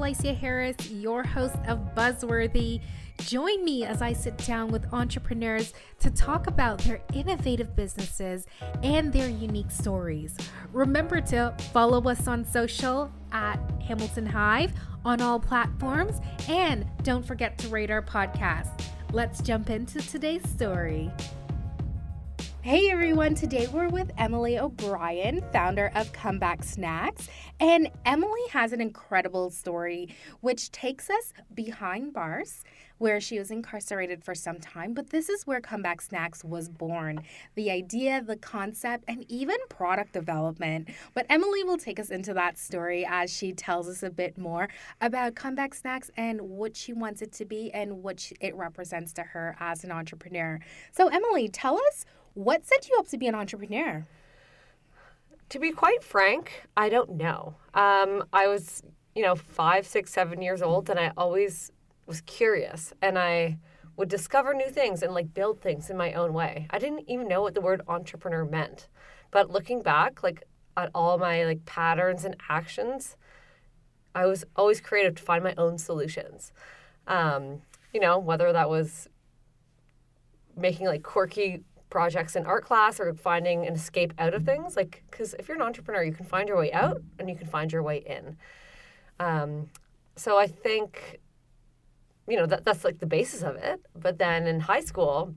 [0.00, 2.80] Alicia Harris, your host of Buzzworthy.
[3.18, 8.46] Join me as I sit down with entrepreneurs to talk about their innovative businesses
[8.82, 10.38] and their unique stories.
[10.72, 14.72] Remember to follow us on social at Hamilton Hive
[15.04, 18.82] on all platforms and don't forget to rate our podcast.
[19.12, 21.10] Let's jump into today's story.
[22.62, 27.26] Hey everyone, today we're with Emily O'Brien, founder of Comeback Snacks.
[27.58, 32.62] And Emily has an incredible story which takes us behind bars
[32.98, 34.92] where she was incarcerated for some time.
[34.92, 37.22] But this is where Comeback Snacks was born
[37.54, 40.90] the idea, the concept, and even product development.
[41.14, 44.68] But Emily will take us into that story as she tells us a bit more
[45.00, 49.22] about Comeback Snacks and what she wants it to be and what it represents to
[49.22, 50.60] her as an entrepreneur.
[50.92, 54.06] So, Emily, tell us what set you up to be an entrepreneur?
[55.50, 57.56] To be quite frank, I don't know.
[57.74, 58.82] Um, I was,
[59.14, 61.72] you know, five, six, seven years old, and I always
[62.06, 63.58] was curious, and I
[63.96, 66.66] would discover new things and like build things in my own way.
[66.70, 68.88] I didn't even know what the word entrepreneur meant,
[69.30, 70.44] but looking back, like
[70.76, 73.16] at all my like patterns and actions,
[74.14, 76.52] I was always creative to find my own solutions.
[77.06, 77.62] Um,
[77.92, 79.08] you know, whether that was
[80.56, 85.02] making like quirky projects in art class or finding an escape out of things like
[85.10, 87.72] because if you're an entrepreneur you can find your way out and you can find
[87.72, 88.36] your way in.
[89.18, 89.68] Um,
[90.16, 91.20] so i think
[92.28, 93.80] you know that, that's like the basis of it.
[93.94, 95.34] But then in high school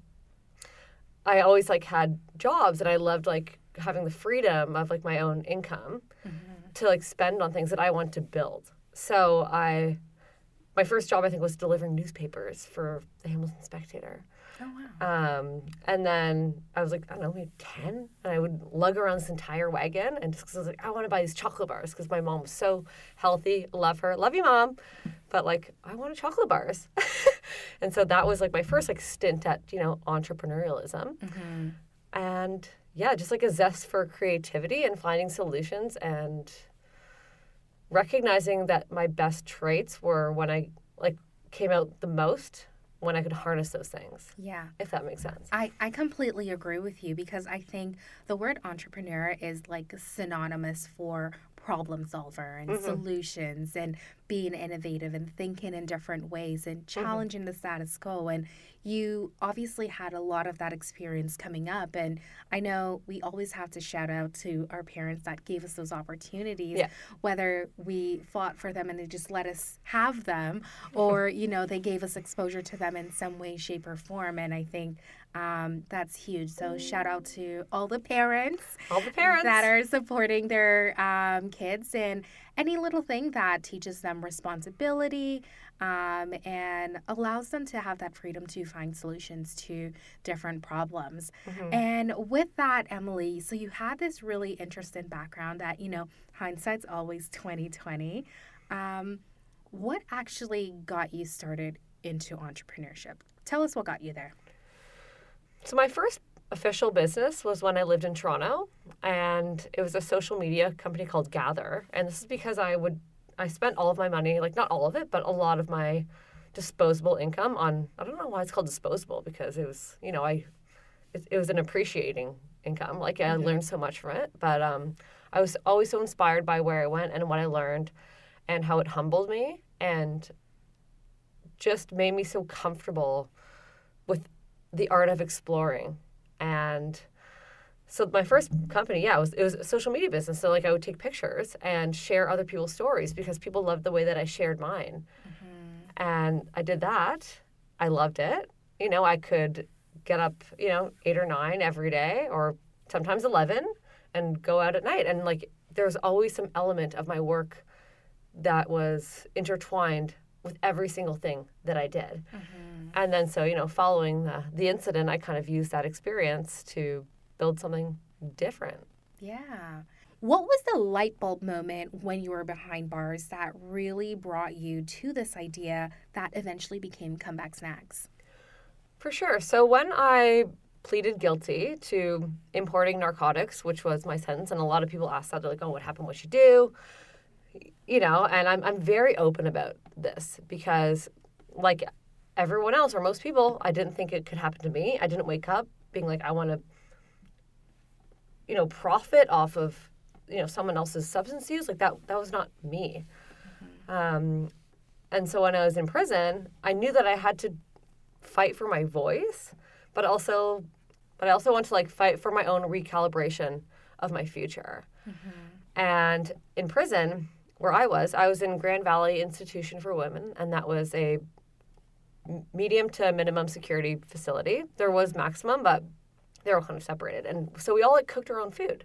[1.26, 5.20] i always like had jobs and i loved like having the freedom of like my
[5.20, 6.38] own income mm-hmm.
[6.76, 8.72] to like spend on things that i want to build.
[8.94, 9.98] So i
[10.76, 14.24] my first job i think was delivering newspapers for the hamilton spectator
[14.62, 14.70] Oh,
[15.02, 15.40] wow.
[15.40, 18.10] Um, and then I was like, I don't know, maybe 10.
[18.24, 20.18] And I would lug around this entire wagon.
[20.22, 22.22] And just because I was like, I want to buy these chocolate bars because my
[22.22, 23.68] mom was so healthy.
[23.74, 24.16] Love her.
[24.16, 24.78] Love you, mom.
[25.30, 26.88] But like, I wanted chocolate bars.
[27.82, 31.18] and so that was like my first like stint at, you know, entrepreneurialism.
[31.18, 31.70] Mm-hmm.
[32.14, 36.52] And yeah, just like a zest for creativity and finding solutions and
[37.90, 41.18] recognizing that my best traits were when I like
[41.52, 42.68] came out the most
[43.04, 44.32] when I could harness those things.
[44.38, 44.68] Yeah.
[44.80, 45.48] If that makes sense.
[45.52, 47.98] I, I completely agree with you because I think
[48.28, 52.84] the word entrepreneur is like synonymous for problem solver and mm-hmm.
[52.84, 53.98] solutions and
[54.34, 57.02] being innovative and thinking in different ways and mm-hmm.
[57.02, 57.52] challenging mm-hmm.
[57.52, 58.30] the status quo.
[58.30, 58.48] And
[58.84, 61.96] you obviously had a lot of that experience coming up.
[61.96, 62.20] And
[62.52, 65.92] I know we always have to shout out to our parents that gave us those
[65.92, 66.88] opportunities, yeah.
[67.22, 70.64] whether we fought for them and they just let us have them
[70.96, 74.40] or, you know, they gave us exposure to them in some way, shape, or form.
[74.40, 74.98] And I think
[75.36, 76.50] um, that's huge.
[76.50, 81.50] So shout out to all the parents, all the parents that are supporting their um,
[81.50, 82.24] kids and
[82.58, 85.44] any little thing that teaches them responsibility
[85.82, 89.92] um, and allows them to have that freedom to find solutions to
[90.24, 91.32] different problems.
[91.48, 91.74] Mm-hmm.
[91.74, 96.86] And with that, Emily, so you had this really interesting background that you know hindsight's
[96.90, 98.26] always twenty twenty.
[98.70, 99.20] Um,
[99.72, 103.16] what actually got you started into entrepreneurship?
[103.46, 104.34] Tell us what got you there.
[105.66, 106.20] So my first
[106.52, 108.70] official business was when I lived in Toronto,
[109.02, 111.86] and it was a social media company called Gather.
[111.92, 113.00] And this is because I would
[113.38, 115.70] I spent all of my money, like not all of it, but a lot of
[115.70, 116.06] my
[116.54, 120.24] disposable income on I don't know why it's called disposable because it was you know
[120.24, 120.46] I
[121.14, 123.00] it, it was an appreciating income.
[123.00, 123.44] Like I mm-hmm.
[123.44, 124.96] learned so much from it, but um,
[125.32, 127.92] I was always so inspired by where I went and what I learned,
[128.48, 130.30] and how it humbled me and
[131.60, 133.30] just made me so comfortable
[134.08, 134.28] with
[134.72, 135.98] the art of exploring.
[136.44, 137.00] And
[137.88, 140.42] so my first company, yeah, it was it was a social media business.
[140.42, 143.92] So like I would take pictures and share other people's stories because people loved the
[143.92, 145.06] way that I shared mine.
[145.28, 146.04] Mm-hmm.
[146.04, 147.40] And I did that.
[147.80, 148.52] I loved it.
[148.78, 149.68] You know, I could
[150.04, 152.58] get up, you know, eight or nine every day or
[152.90, 153.66] sometimes 11
[154.14, 155.06] and go out at night.
[155.06, 157.66] And like there's always some element of my work
[158.36, 162.24] that was intertwined with every single thing that I did.
[162.34, 162.90] Mm-hmm.
[162.94, 166.64] And then so, you know, following the, the incident, I kind of used that experience
[166.66, 167.06] to
[167.38, 167.98] build something
[168.36, 168.86] different.
[169.20, 169.82] Yeah.
[170.20, 174.82] What was the light bulb moment when you were behind bars that really brought you
[174.82, 178.08] to this idea that eventually became Comeback Snacks?
[179.00, 179.40] For sure.
[179.40, 180.46] So when I
[180.84, 185.32] pleaded guilty to importing narcotics, which was my sentence, and a lot of people ask
[185.32, 186.08] that, they're like, oh, what happened?
[186.08, 186.74] What'd you do?
[187.88, 191.10] you know, and I'm, I'm very open about this because,
[191.56, 191.84] like
[192.36, 194.98] everyone else or most people, I didn't think it could happen to me.
[195.02, 196.60] I didn't wake up being like, I want to,
[198.48, 199.90] you know, profit off of,
[200.28, 201.68] you know, someone else's substance use.
[201.68, 203.06] Like that, that was not me.
[203.88, 203.92] Mm-hmm.
[203.92, 204.50] Um,
[205.12, 207.54] and so when I was in prison, I knew that I had to
[208.22, 209.54] fight for my voice,
[209.94, 210.64] but also,
[211.20, 213.62] but I also want to like fight for my own recalibration
[214.00, 214.86] of my future.
[215.76, 217.30] And in prison,
[217.64, 221.20] where I was, I was in Grand Valley Institution for Women, and that was a
[222.54, 224.66] medium to minimum security facility.
[224.76, 225.82] There was maximum, but
[226.44, 227.26] they were all kind of separated.
[227.26, 228.84] And so we all like cooked our own food.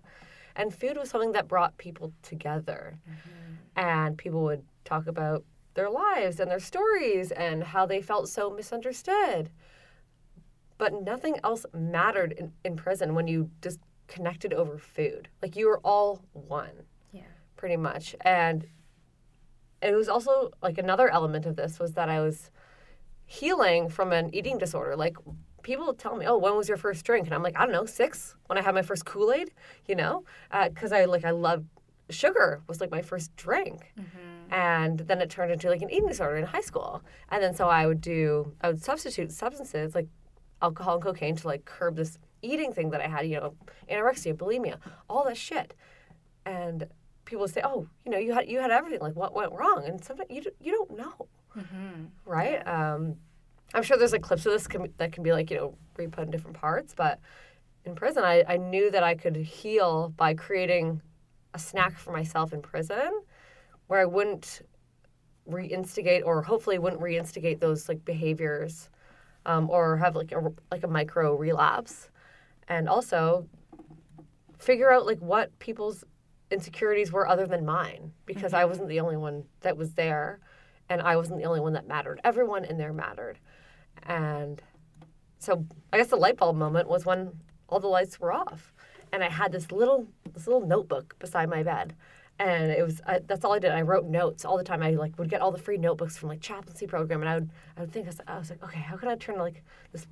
[0.55, 3.01] And food was something that brought people together.
[3.11, 3.81] Mm-hmm.
[3.85, 5.43] And people would talk about
[5.75, 9.51] their lives and their stories and how they felt so misunderstood.
[10.79, 15.27] But nothing else mattered in, in prison when you just connected over food.
[15.43, 16.85] Like you were all one.
[17.59, 18.17] Pretty much.
[18.23, 18.67] And
[19.83, 22.51] it was also like another element of this was that I was
[23.27, 24.97] healing from an eating disorder.
[24.97, 25.19] Like
[25.63, 27.85] people tell me, "Oh, when was your first drink?" And I'm like, "I don't know,
[27.85, 29.51] six when I had my first Kool Aid."
[29.87, 31.65] You know, uh, because I like I love
[32.11, 33.93] sugar was like my first drink.
[33.99, 34.55] Mm-hmm.
[34.55, 37.03] And then it turned into like an eating disorder in high school.
[37.31, 40.09] And then so I would do, I would substitute substances like
[40.63, 43.55] alcohol and cocaine to like curb this eating thing that I had, you know,
[43.91, 44.79] anorexia, bulimia,
[45.09, 45.75] all that shit.
[46.47, 46.87] And
[47.29, 49.01] people say, "Oh, you know, you had you had everything.
[49.01, 51.29] Like, what went wrong?" And sometimes you you don't know,
[52.25, 52.67] right?
[52.67, 53.17] Um,
[53.75, 56.25] I'm sure there's like clips of this can, that can be like you know re-put
[56.25, 57.21] in different parts, but
[57.85, 61.01] in prison, I, I knew that I could heal by creating
[61.55, 63.11] a snack for myself in prison,
[63.87, 64.63] where I wouldn't
[65.49, 68.91] reinstigate or hopefully wouldn't reinstigate those like behaviors,
[69.47, 70.41] um, or have like a
[70.71, 72.11] like a micro relapse,
[72.69, 73.47] and also
[74.59, 76.05] figure out like what people's
[76.51, 78.71] insecurities were other than mine because I mm-hmm.
[78.71, 80.41] wasn't the only one that was there
[80.89, 82.21] and I wasn't the only one that mattered.
[82.25, 83.39] Everyone in there mattered.
[84.05, 84.63] And
[85.39, 87.33] so I guess the light bulb moment was when
[87.69, 88.73] all the lights were off
[89.13, 91.95] and I had this little this little notebook beside my bed.
[92.39, 93.73] And it was I, that's all I did.
[93.73, 94.83] I wrote notes all the time.
[94.83, 97.51] I like would get all the free notebooks from like chaplaincy program, and I would
[97.77, 100.07] I would think I was, I was like, okay, how can I turn like this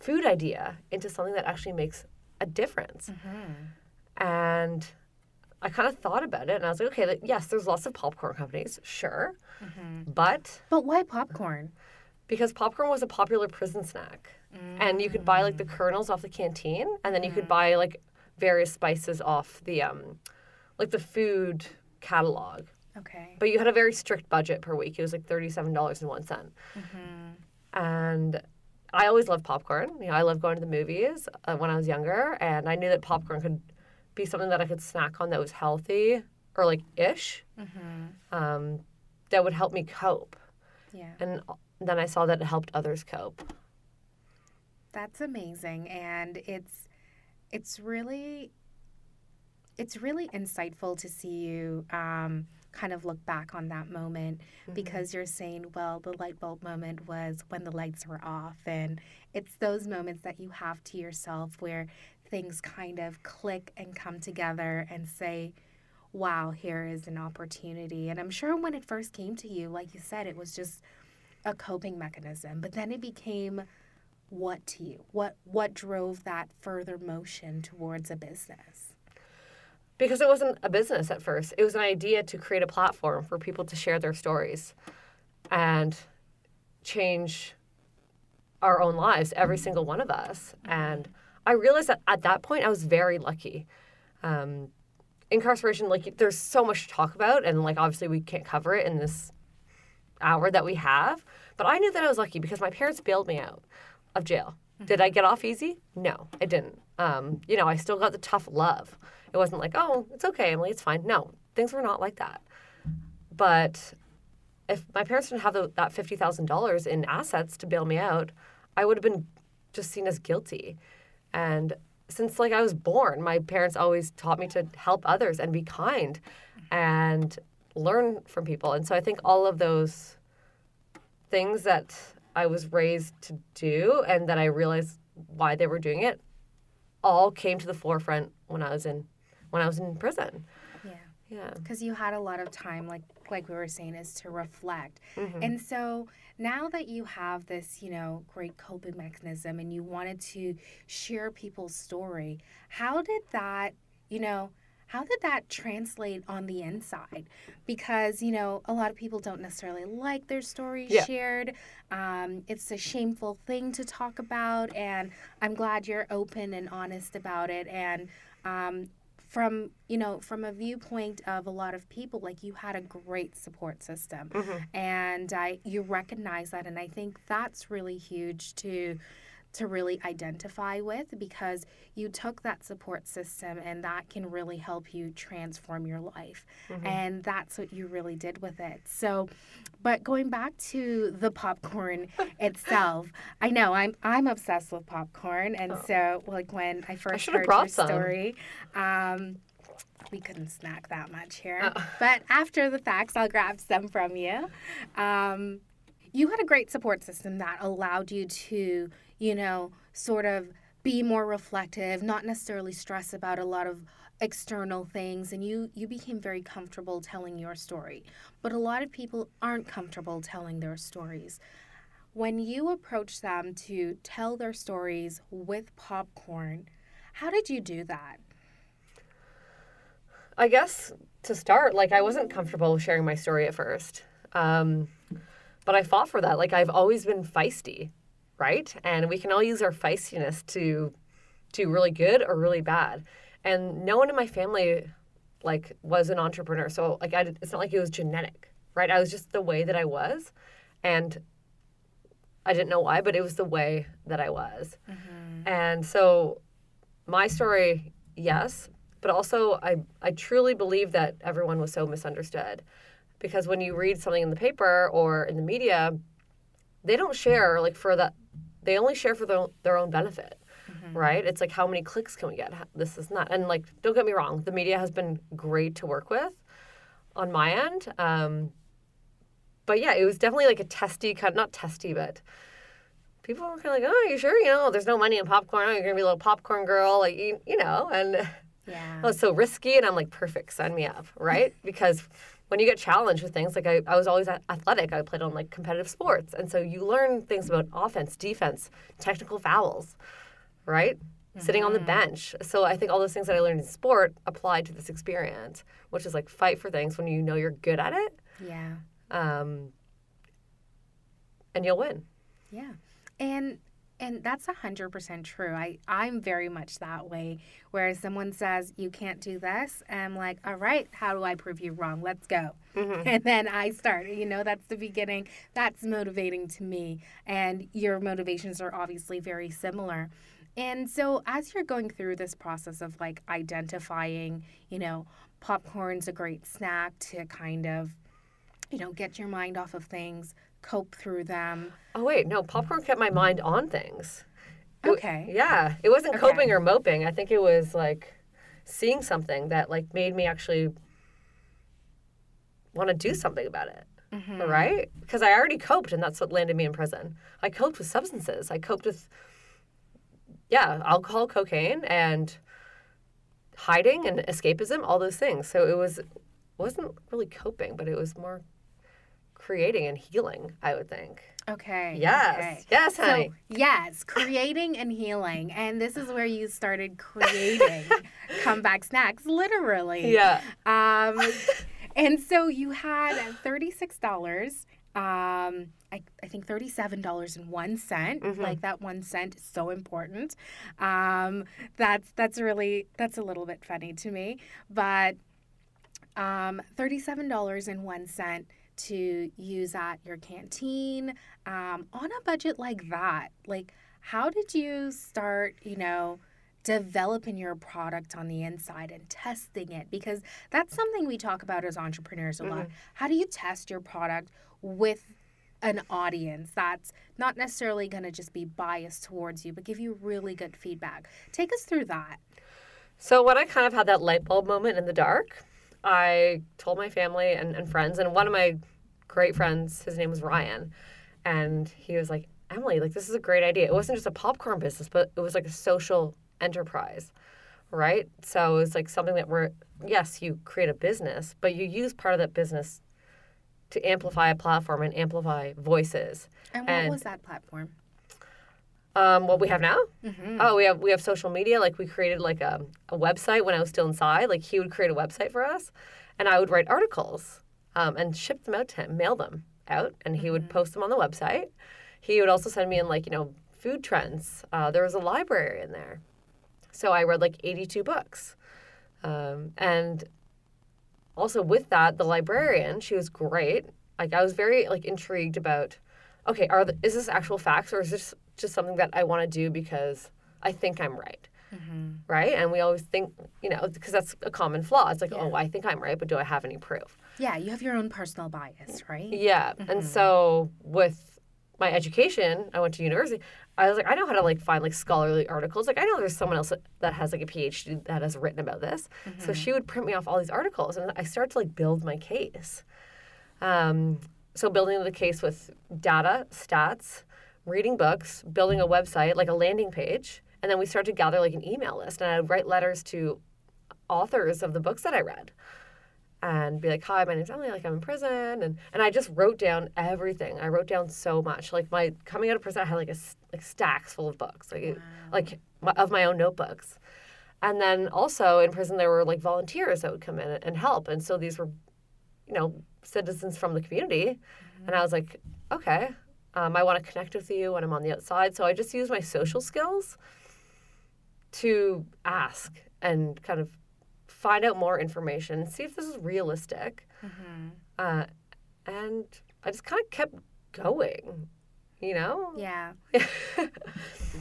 [0.00, 2.04] food idea into something that actually makes
[2.40, 3.10] a difference?
[3.10, 4.24] Mm-hmm.
[4.24, 4.86] And
[5.62, 7.86] I kind of thought about it and I was like, okay, like, yes, there's lots
[7.86, 9.34] of popcorn companies, sure.
[10.06, 11.72] But But why popcorn?
[12.28, 14.30] because popcorn was a popular prison snack.
[14.80, 17.74] And you could buy like the kernels off the canteen and then you could buy
[17.76, 18.00] like
[18.38, 20.18] various spices off the um
[20.78, 21.66] like the food
[22.00, 22.62] catalog.
[22.96, 23.36] Okay.
[23.38, 24.98] But you had a very strict budget per week.
[24.98, 26.52] It was like thirty-seven dollars and one cent.
[27.72, 28.40] And
[28.92, 29.90] I always loved popcorn.
[30.00, 32.74] You know, I loved going to the movies uh, when I was younger, and I
[32.74, 33.60] knew that popcorn could
[34.14, 36.22] be something that I could snack on that was healthy
[36.56, 37.44] or like ish,
[38.30, 38.80] um,
[39.30, 40.36] that would help me cope.
[40.92, 41.12] Yeah.
[41.20, 41.40] And
[41.80, 43.42] then I saw that it helped others cope.
[44.92, 46.88] That's amazing and it's
[47.50, 48.50] it's really
[49.78, 54.40] it's really insightful to see you um, kind of look back on that moment
[54.72, 58.56] because you're saying, well, the light bulb moment was when the lights were off.
[58.66, 59.00] And
[59.34, 61.86] it's those moments that you have to yourself where
[62.32, 65.52] things kind of click and come together and say,
[66.14, 68.08] wow, here is an opportunity.
[68.08, 70.80] And I'm sure when it first came to you, like you said, it was just
[71.44, 73.62] a coping mechanism, but then it became
[74.30, 75.04] what to you?
[75.12, 78.94] What what drove that further motion towards a business?
[79.98, 83.26] Because it wasn't a business at first, it was an idea to create a platform
[83.26, 84.72] for people to share their stories
[85.50, 85.94] and
[86.82, 87.52] change
[88.62, 89.64] our own lives, every mm-hmm.
[89.64, 90.54] single one of us.
[90.64, 91.10] And
[91.46, 93.66] I realized that at that point, I was very lucky.
[94.22, 94.68] Um,
[95.30, 98.86] incarceration, like, there's so much to talk about, and like, obviously, we can't cover it
[98.86, 99.32] in this
[100.20, 101.24] hour that we have.
[101.56, 103.64] But I knew that I was lucky because my parents bailed me out
[104.14, 104.54] of jail.
[104.84, 105.78] Did I get off easy?
[105.94, 106.80] No, I didn't.
[106.98, 108.96] Um, you know, I still got the tough love.
[109.32, 111.04] It wasn't like, oh, it's okay, Emily, it's fine.
[111.06, 112.42] No, things were not like that.
[113.34, 113.94] But
[114.68, 117.98] if my parents didn't have the, that fifty thousand dollars in assets to bail me
[117.98, 118.30] out,
[118.76, 119.26] I would have been
[119.72, 120.76] just seen as guilty.
[121.34, 121.74] And
[122.08, 125.62] since like I was born, my parents always taught me to help others and be
[125.62, 126.20] kind
[126.70, 127.38] and
[127.74, 128.72] learn from people.
[128.72, 130.16] And so I think all of those
[131.30, 131.98] things that
[132.36, 134.98] I was raised to do and that I realized
[135.36, 136.20] why they were doing it
[137.04, 139.06] all came to the forefront when I was in
[139.50, 140.44] when I was in prison.
[140.84, 140.90] Yeah.
[141.28, 141.50] Yeah.
[141.54, 145.00] because you had a lot of time like like we were saying is to reflect
[145.16, 145.42] mm-hmm.
[145.42, 146.06] and so
[146.42, 150.54] now that you have this you know great coping mechanism and you wanted to
[150.86, 153.72] share people's story how did that
[154.08, 154.50] you know
[154.92, 157.24] how did that translate on the inside?
[157.64, 161.06] Because you know a lot of people don't necessarily like their story Yeah.
[161.06, 161.54] shared.
[161.90, 167.16] Um, it's a shameful thing to talk about and i'm glad you're open and honest
[167.16, 167.66] about it.
[167.68, 168.08] And
[168.44, 168.90] um,
[169.32, 172.82] from you know from a viewpoint of a lot of people like you had a
[172.82, 174.28] great support system.
[174.28, 174.58] Mm-hmm.
[174.74, 178.98] And I you recognize that and I think that's really huge to
[179.54, 184.94] to really identify with because you took that support system and that can really help
[184.94, 186.46] you transform your life.
[186.84, 188.80] And that's what you really did with it.
[188.86, 189.28] So,
[189.82, 192.08] but going back to the popcorn
[192.40, 193.08] itself,
[193.40, 197.46] I know I'm I'm obsessed with popcorn and so like when I first have heard
[197.46, 197.86] your some.
[197.86, 198.34] story,
[198.74, 199.36] um
[200.10, 201.60] we couldn't snack that much here.
[201.62, 201.80] Uh.
[201.98, 204.48] But after the facts, I'll grab some from you.
[204.96, 205.60] Um,
[206.12, 208.90] you had a great support system that allowed you to,
[209.22, 210.48] you know, sort of
[210.82, 213.84] be more reflective, not necessarily stress about a lot of
[214.20, 218.02] external things and you you became very comfortable telling your story.
[218.42, 221.38] But a lot of people aren't comfortable telling their stories.
[222.14, 226.66] When you approach them to tell their stories with popcorn,
[227.12, 228.16] how did you do that?
[230.36, 234.02] I guess to start, like I wasn't comfortable sharing my story at first.
[234.32, 234.88] Um,
[235.64, 236.38] but I fought for that.
[236.38, 237.90] Like I've always been feisty,
[238.42, 238.74] right?
[238.82, 240.92] And we can all use our feistiness to
[241.52, 243.04] do really good or really bad.
[243.44, 244.90] And no one in my family
[245.44, 246.68] like was an entrepreneur.
[246.68, 248.90] So like I, it's not like it was genetic, right?
[248.90, 250.32] I was just the way that I was.
[250.82, 251.20] And
[252.44, 254.76] I didn't know why, but it was the way that I was.
[254.90, 255.46] Mm-hmm.
[255.46, 256.40] And so
[257.06, 258.68] my story, yes,
[259.02, 262.62] but also I, I truly believe that everyone was so misunderstood.
[263.20, 265.96] Because when you read something in the paper or in the media,
[266.84, 268.14] they don't share like for that,
[268.62, 270.38] they only share for their, own- their own benefit,
[270.94, 271.24] right?
[271.24, 272.52] It's like, how many clicks can we get?
[272.74, 273.28] This is not.
[273.32, 276.32] And like, don't get me wrong, the media has been great to work with
[277.16, 277.92] on my end.
[277.98, 278.50] Um,
[279.66, 282.20] but yeah, it was definitely like a testy kind, not testy, but
[283.22, 284.36] people were kind of like, "Oh, you sure?
[284.38, 285.68] You know, there's no money in popcorn.
[285.68, 288.28] Oh, you're gonna be a little popcorn girl, like you, you know." And
[288.66, 289.00] Yeah.
[289.04, 289.76] oh, it's so risky.
[289.76, 292.02] And I'm like, "Perfect, sign me up, right?" because
[292.52, 294.92] when you get challenged with things, like I, I was always athletic.
[294.92, 299.38] I played on like competitive sports, and so you learn things about offense, defense, technical
[299.38, 299.96] fouls,
[300.66, 300.98] right?
[301.38, 302.34] Sitting on the bench.
[302.42, 305.64] So I think all those things that I learned in sport applied to this experience,
[305.88, 308.74] which is like fight for things when you know you're good at it, Yeah.
[309.10, 309.72] um,
[311.54, 312.04] and you'll win.
[312.50, 312.72] Yeah.
[313.18, 313.60] And
[314.02, 315.54] and that's a hundred percent true.
[315.54, 317.38] I, I'm very much that way.
[317.70, 321.60] Where someone says you can't do this, I'm like, all right, how do I prove
[321.60, 322.02] you wrong?
[322.02, 322.50] Let's go.
[322.76, 323.02] Mm-hmm.
[323.06, 324.08] And then I start.
[324.08, 325.28] You know, that's the beginning.
[325.54, 327.00] That's motivating to me.
[327.26, 330.10] And your motivations are obviously very similar.
[330.56, 335.06] And so as you're going through this process of like identifying, you know,
[335.40, 337.94] popcorn's a great snack to kind of,
[338.70, 341.72] you know, get your mind off of things, cope through them.
[341.94, 344.24] Oh wait, no, popcorn kept my mind on things.
[344.84, 345.26] It Okay.
[345.28, 346.20] yeah, it wasn't Okay.
[346.26, 347.04] coping or moping.
[347.04, 348.14] I think it was like
[348.64, 350.70] seeing something that like made me actually
[352.74, 353.84] want to do something about it.
[354.12, 354.42] Mm-hmm.
[354.42, 354.90] Right?
[355.00, 357.16] Because I already coped and that's what landed me in prison.
[357.42, 358.50] I coped with substances.
[358.50, 359.08] I coped with
[360.50, 362.36] yeah, alcohol, cocaine and
[363.56, 365.48] hiding and escapism, all those things.
[365.48, 366.00] So it was
[366.58, 368.42] wasn't really coping, but it was more
[369.42, 371.22] creating and healing, I would think.
[371.48, 371.98] Okay.
[372.00, 372.36] Yes.
[372.38, 372.64] okay.
[372.70, 373.28] Yes, honey.
[373.28, 375.50] So, yes, creating and healing.
[375.50, 377.84] And this is where you started creating
[378.44, 380.12] comeback snacks, literally.
[380.12, 380.40] yeah.
[380.64, 381.20] Um,
[381.96, 384.66] and so you had $36.
[384.94, 388.22] Um, I, I think $37 and one cent.
[388.22, 388.40] Mm-hmm.
[388.40, 390.36] Like that one cent is so important.
[390.78, 391.44] Um,
[391.76, 394.38] that's, that's really, that's a little bit funny to me.
[394.70, 395.16] But
[396.16, 401.14] um, $37 and one cent to use at your canteen
[401.46, 403.28] um, on a budget like that.
[403.46, 406.18] Like, how did you start, you know,
[406.64, 409.88] developing your product on the inside and testing it?
[409.90, 412.68] Because that's something we talk about as entrepreneurs a lot.
[412.94, 415.04] How do you test your product with
[415.62, 419.98] an audience that's not necessarily going to just be biased towards you, but give you
[420.02, 421.08] really good feedback?
[421.30, 422.18] Take us through that.
[422.98, 425.44] So when I kind of had that light bulb moment in the dark,
[425.84, 428.56] I told my family and, and friends, and one of my
[429.08, 430.72] great friends, his name was Ryan,
[431.24, 433.64] and he was like, Emily, like this is a great idea.
[433.66, 437.10] It wasn't just a popcorn business, but it was like a social enterprise,
[437.70, 438.08] right?
[438.22, 439.50] So it was like something that we're
[439.86, 442.80] yes, you create a business, but you use part of that business
[443.70, 446.28] to amplify a platform and amplify voices.
[446.52, 447.70] And what And- was that platform?
[448.94, 449.78] Um, what we have now?
[450.04, 450.38] Mm-hmm.
[450.40, 451.58] Oh, we have we have social media.
[451.60, 454.28] Like we created like a, a website when I was still inside.
[454.28, 455.70] Like he would create a website for us,
[456.18, 457.40] and I would write articles
[457.74, 460.82] um, and ship them out to him, mail them out, and he would post them
[460.82, 461.48] on the website.
[462.00, 464.44] He would also send me in like you know food trends.
[464.52, 466.00] Uh, there was a library in there,
[466.70, 468.36] so I read like eighty two books.
[469.04, 470.04] Um, and
[471.16, 473.66] also with that, the librarian, she was great.
[473.98, 475.78] Like I was very like intrigued about,
[476.26, 479.22] okay, are the, is this actual facts or is this just something that I want
[479.22, 480.10] to do because
[480.42, 481.26] I think I'm right?
[481.54, 481.92] Mm-hmm.
[482.06, 482.32] Right?
[482.34, 484.88] And we always think, you know, because that's a common flaw.
[484.90, 486.98] It's like, oh, I think I'm right, but do I have any proof?
[487.18, 489.12] Yeah, you have your own personal bias, right?
[489.12, 489.52] Yeah.
[489.58, 489.86] And mm-hmm.
[489.86, 491.18] so with
[491.58, 493.22] my education, I went to university.
[493.58, 495.66] I was like, I know how to like find like scholarly articles.
[495.66, 498.60] Like I know there's someone else that- has like a PhD that has written about
[498.60, 498.88] this.
[499.04, 499.32] So mm-hmm.
[499.34, 501.96] she would print me off all these articles, and I started to like build my
[501.98, 502.64] case.
[503.40, 504.00] Um,
[504.34, 507.04] so building the case with data, stats,
[507.46, 511.20] reading books, building a website, like a landing page, and then we started to gather
[511.20, 513.20] like an email list, and I'd write letters to
[513.88, 515.32] authors of the books that I read
[516.22, 517.50] and be like, "Hi, my name's Emily.
[517.50, 520.38] Like, I'm in prison," and and I just wrote down everything.
[520.40, 521.52] I wrote down so much.
[521.52, 522.96] Like my coming out of prison, I had like a
[523.32, 524.78] like stacks full of books, like it-
[525.12, 526.78] like my, of my own notebooks.
[527.42, 530.88] And then also in prison, there were like volunteers that would come in and help,
[530.88, 531.48] and so these were,
[532.28, 534.18] you know, citizens from the community, and
[534.66, 534.74] mm-hmm.
[534.74, 535.20] I was like,
[535.50, 535.90] okay,
[536.34, 538.34] um, I want to connect with you when I'm on the outside.
[538.36, 539.98] So I just use my social skills
[541.32, 543.48] to ask and kind of
[544.06, 546.88] find out more information, see if this is realistic.
[547.78, 548.04] Uh,
[548.66, 549.04] and
[549.44, 550.14] I just kind of kept
[550.52, 551.28] going,
[551.80, 552.32] you know?
[552.36, 552.72] Yeah.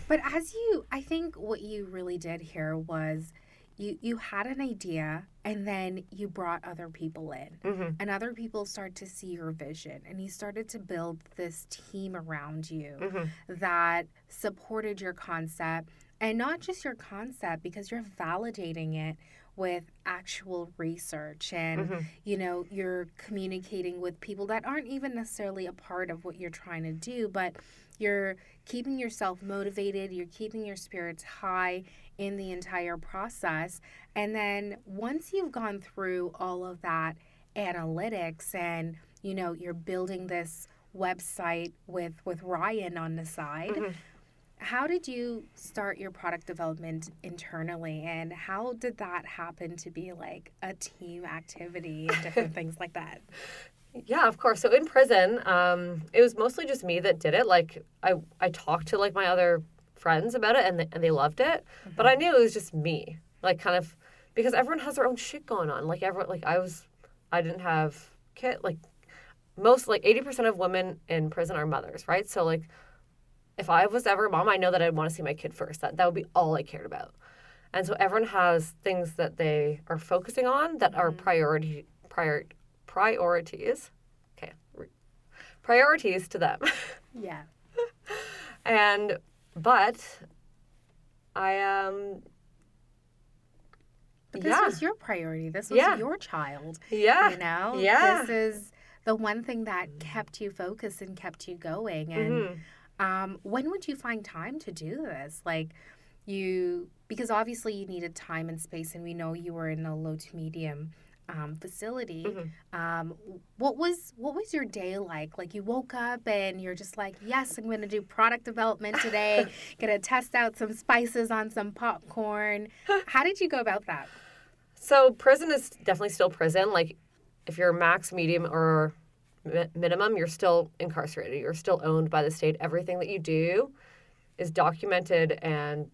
[0.07, 3.33] But as you, I think what you really did here was
[3.81, 7.95] you you had an idea and then you brought other people in Mhm.
[7.99, 12.15] and other people started to see your vision and you started to build this team
[12.15, 13.29] around you Mhm.
[13.47, 19.17] that supported your concept and not just your concept because you're validating it
[19.55, 22.05] with actual research and Mhm.
[22.23, 26.49] you know you're communicating with people that aren't even necessarily a part of what you're
[26.51, 27.55] trying to do but
[28.01, 31.83] you're keeping yourself motivated you're keeping your spirits high
[32.17, 33.81] in the entire process.
[34.15, 37.15] And then once you've gone through all of that
[37.55, 43.93] analytics and you know you're building this website with with Ryan on the side Mhm.
[44.57, 48.03] how did you start your product development internally?
[48.03, 52.93] And how did that happen to be like a team activity and different things like
[52.93, 53.21] that
[53.93, 54.61] Yeah, of course.
[54.61, 57.45] So in prison, um, it was mostly just me that did it.
[57.45, 59.63] Like I, I talked to like my other
[59.95, 61.65] friends about it, and they, and they loved it.
[61.95, 63.95] But I knew it was just me, like kind of
[64.33, 65.87] because everyone has their own shit going on.
[65.87, 66.87] Like everyone, like I was,
[67.31, 68.57] I didn't have kid.
[68.63, 68.77] Like
[69.57, 72.27] most, like eighty percent of women in prison are mothers, right?
[72.27, 72.63] So like,
[73.57, 75.53] if I was ever a mom, I know that I'd want to see my kid
[75.53, 75.81] first.
[75.81, 77.13] That that would be all I cared about.
[77.73, 82.45] And so everyone has things that they are focusing on that are priority prior
[82.91, 83.89] priorities.
[84.37, 84.51] Okay.
[85.61, 86.59] Priorities to them.
[87.19, 87.43] yeah
[88.65, 89.17] and
[89.55, 89.97] but
[91.35, 92.21] I um
[94.31, 94.65] but this yeah.
[94.65, 95.97] was your priority this was Yeah.
[95.97, 97.31] your child yeah.
[97.31, 98.23] you know Yeah.
[98.25, 98.71] this is
[99.03, 102.59] the one thing that kept you focused and kept you going and Mhm.
[103.05, 105.69] um, when would you find time to do this like
[106.25, 109.95] you because obviously you needed time and space and we know you were in a
[109.95, 110.91] low to medium
[111.31, 112.49] um, facility Mhm.
[112.77, 113.13] um,
[113.57, 117.15] what was what was your day like like you woke up and you're just like
[117.25, 119.45] yes i'm going to do product development today
[119.79, 122.67] gonna test out some spices on some popcorn
[123.07, 124.07] how did you go about that
[124.75, 126.71] So prison is definitely still prison.
[126.73, 126.97] Like
[127.47, 128.93] if you're max, medium, or
[129.45, 131.39] mi- minimum, you're still incarcerated.
[131.39, 132.55] You're still owned by the state.
[132.59, 133.71] Everything that you do
[134.39, 135.87] is documented, and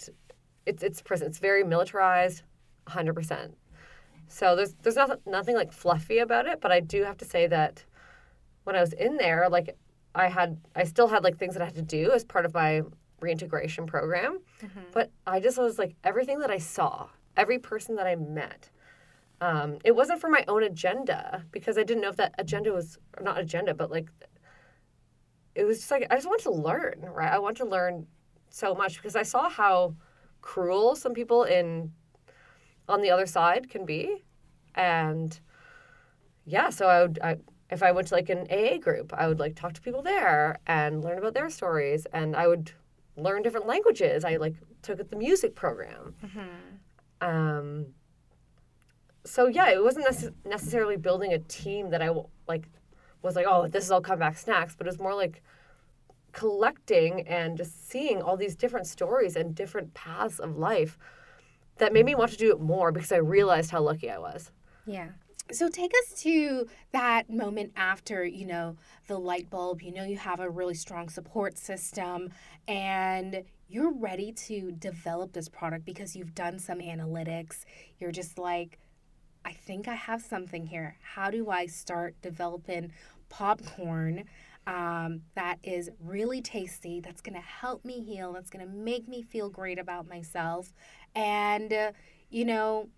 [0.65, 1.27] it's it's prison.
[1.27, 2.43] It's very militarized,
[2.87, 3.57] hundred percent.
[4.27, 6.61] So there's there's nothing nothing like fluffy about it.
[6.61, 7.83] But I do have to say that
[8.63, 9.75] when I was in there, like
[10.15, 12.53] I had I still had like things that I had to do as part of
[12.53, 12.81] my
[13.19, 14.39] reintegration program.
[14.93, 18.69] But I just was like everything that I saw, every person that I met,
[19.41, 22.97] um, it wasn't for my own agenda because I didn't know if that agenda was
[23.17, 24.09] or not agenda, but like
[25.55, 27.31] it was just like I just wanted to learn, right?
[27.31, 28.07] I wanted to learn
[28.49, 29.95] so much because I saw how
[30.41, 31.91] cruel some people in
[32.87, 34.23] on the other side can be,
[34.75, 35.39] and
[36.45, 37.37] yeah, so I would I,
[37.69, 40.59] if I went to like an AA group, I would like talk to people there
[40.67, 42.71] and learn about their stories, and I would
[43.17, 44.23] learn different languages.
[44.23, 46.15] I like took at the music program.
[47.19, 47.87] Um,
[49.25, 52.11] so yeah, it wasn't necess- necessarily building a team that I
[52.47, 52.67] like
[53.21, 55.41] was like, oh, this is all comeback snacks, but it was more like
[56.31, 60.97] collecting and just seeing all these different stories and different paths of life
[61.79, 64.51] that made me want to do it more because I realized how lucky I was.
[64.85, 65.09] Yeah.
[65.51, 68.75] So take us to that moment after, you know,
[69.07, 72.31] the light bulb, you know, you have a really strong support system
[72.67, 77.63] and you're ready to develop this product because you've done some analytics.
[77.99, 78.77] You're just like,
[79.45, 80.97] I think I have something here.
[81.01, 82.91] How do I start developing
[83.29, 84.25] popcorn
[84.67, 89.07] um, that is really tasty, that's going to help me heal, that's going to make
[89.07, 90.73] me feel great about myself?
[91.15, 91.91] And, uh,
[92.29, 92.89] you know,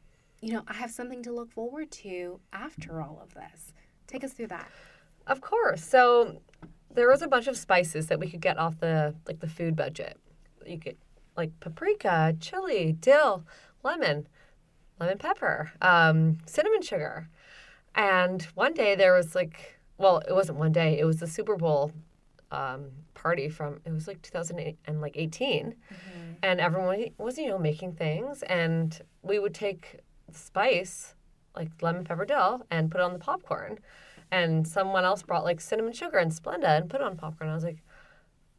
[0.42, 3.74] you know, I have something to look forward to after all of this.
[4.08, 4.70] Take us through that.
[5.28, 5.86] Of course.
[5.86, 6.42] So
[6.92, 9.76] there was a bunch of spices that we could get off the like the food
[9.76, 10.18] budget.
[10.66, 10.98] You could
[11.38, 13.44] like paprika, chili, dill,
[13.84, 14.28] lemon,
[15.00, 17.30] lemon pepper, um, cinnamon sugar.
[17.96, 20.98] And one day there was like, well, it wasn't one day.
[20.98, 21.92] It was the Super Bowl
[22.52, 26.32] um, party from it was like 2008 and like 18, mm-hmm.
[26.42, 30.00] and everyone was you know making things, and we would take
[30.32, 31.14] spice
[31.56, 33.78] like lemon pepper dill and put it on the popcorn.
[34.32, 37.50] And someone else brought like cinnamon sugar and Splenda and put it on popcorn.
[37.50, 37.84] I was like,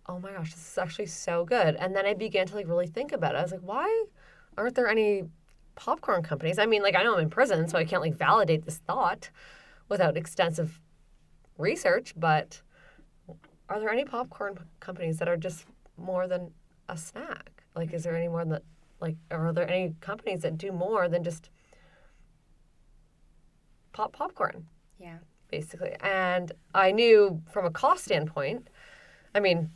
[0.06, 1.76] oh my gosh, this is actually so good.
[1.76, 3.38] And then I began to like really think about it.
[3.38, 4.04] I was like, why
[4.58, 5.24] aren't there any
[5.76, 6.58] popcorn companies?
[6.58, 9.30] I mean, like I know I'm in prison, so I can't like validate this thought
[9.88, 10.80] without extensive
[11.60, 12.60] research, but
[13.68, 16.50] are there any popcorn companies that are just more than
[16.88, 17.62] a snack?
[17.76, 18.60] Like, is there any more than
[19.00, 21.50] like, are there any companies that do more than just
[23.92, 24.66] pop popcorn?
[24.98, 25.18] Yeah.
[25.50, 25.94] Basically.
[26.00, 28.68] And I knew from a cost standpoint,
[29.34, 29.70] I mean,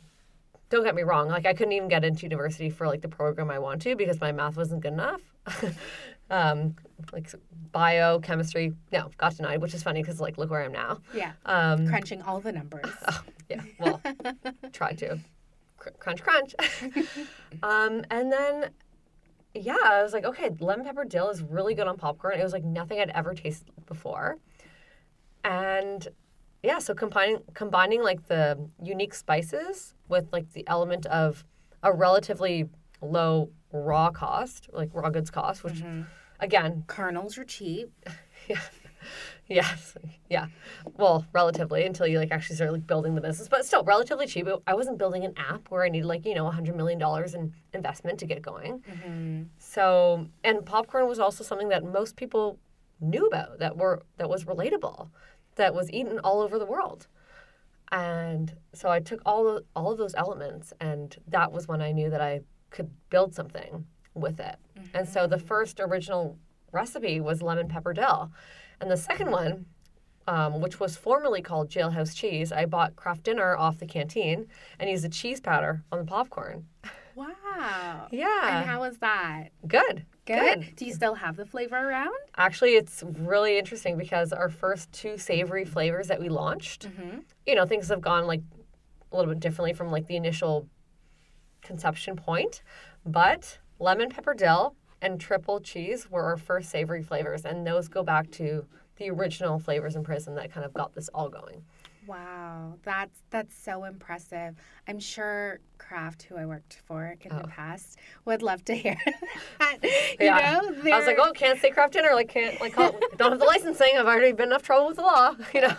[0.69, 3.49] don't get me wrong, like I couldn't even get into university for like the program
[3.49, 5.21] I want to because my math wasn't good enough.
[6.29, 6.75] um,
[7.11, 7.29] like
[7.71, 8.73] biochemistry.
[8.91, 10.99] no, got denied, which is funny because like look where I am now.
[11.13, 11.33] Yeah.
[11.45, 12.89] Um, Crunching all the numbers.
[13.07, 13.61] Oh, yeah.
[13.79, 14.01] Well,
[14.73, 15.19] try to.
[15.77, 16.55] Crunch, crunch.
[17.63, 18.71] um, and then
[19.53, 22.39] yeah, I was like, okay, lemon pepper dill is really good on popcorn.
[22.39, 24.37] It was like nothing I'd ever tasted before.
[25.43, 26.07] And
[26.63, 31.45] yeah, so combining combining like the unique spices with like the element of
[31.83, 32.67] a relatively
[33.01, 33.49] low
[33.83, 36.03] raw cost, like raw goods cost, which mm-hmm.
[36.39, 37.91] again, kernels are cheap.
[38.47, 38.59] yeah.
[39.47, 39.95] Yes.
[40.29, 40.47] Yeah.
[40.97, 44.47] Well, relatively until you like actually start like building the business, but still relatively cheap.
[44.65, 47.35] I wasn't building an app where I needed like you know a hundred million dollars
[47.35, 48.79] in investment to get going.
[48.79, 49.43] Mm-hmm.
[49.59, 52.57] So, and popcorn was also something that most people
[52.99, 55.09] knew about that were that was relatable,
[55.55, 57.07] that was eaten all over the world.
[57.91, 61.91] And so I took all of, all of those elements, and that was when I
[61.91, 62.41] knew that I
[62.75, 64.57] could build something with it.
[64.77, 64.97] Mm-hmm.
[64.97, 65.47] And so the mm-hmm.
[65.47, 66.37] first original
[66.71, 68.31] recipe was lemon pepper dill
[68.79, 69.65] and the second one,
[70.27, 74.47] um, which was formerly called Jailhouse Cheese, I bought Kraft Dinner off the canteen
[74.79, 76.65] and used a cheese powder on the popcorn.
[77.15, 78.07] Wow.
[78.11, 78.59] yeah.
[78.59, 79.49] And how was that?
[79.67, 80.05] Good.
[80.25, 80.61] Good.
[80.61, 80.75] Good.
[80.75, 82.15] Do you still have the flavor around?
[82.35, 87.19] Actually, it's really interesting because our first two savory flavors that we launched, mm-hmm.
[87.45, 88.41] you know, things have gone like
[89.11, 90.67] a little bit differently from like the initial
[91.65, 92.61] conception point,
[93.05, 98.03] but lemon pepper dill and triple cheese were our first savory flavors, and those go
[98.03, 98.65] back to
[98.97, 101.63] the original flavors in prison that kind of got this all going.
[102.07, 104.55] Wow, that's that's so impressive.
[104.87, 107.39] I'm sure Kraft, who I worked for in oh.
[107.39, 108.97] the past, would love to hear
[109.59, 109.77] that.
[110.19, 110.59] You yeah.
[110.61, 113.39] know, I was like, oh, can't say Kraft dinner, like can't like call, don't have
[113.39, 113.91] the licensing.
[113.97, 115.75] I've already been enough trouble with the law, you know.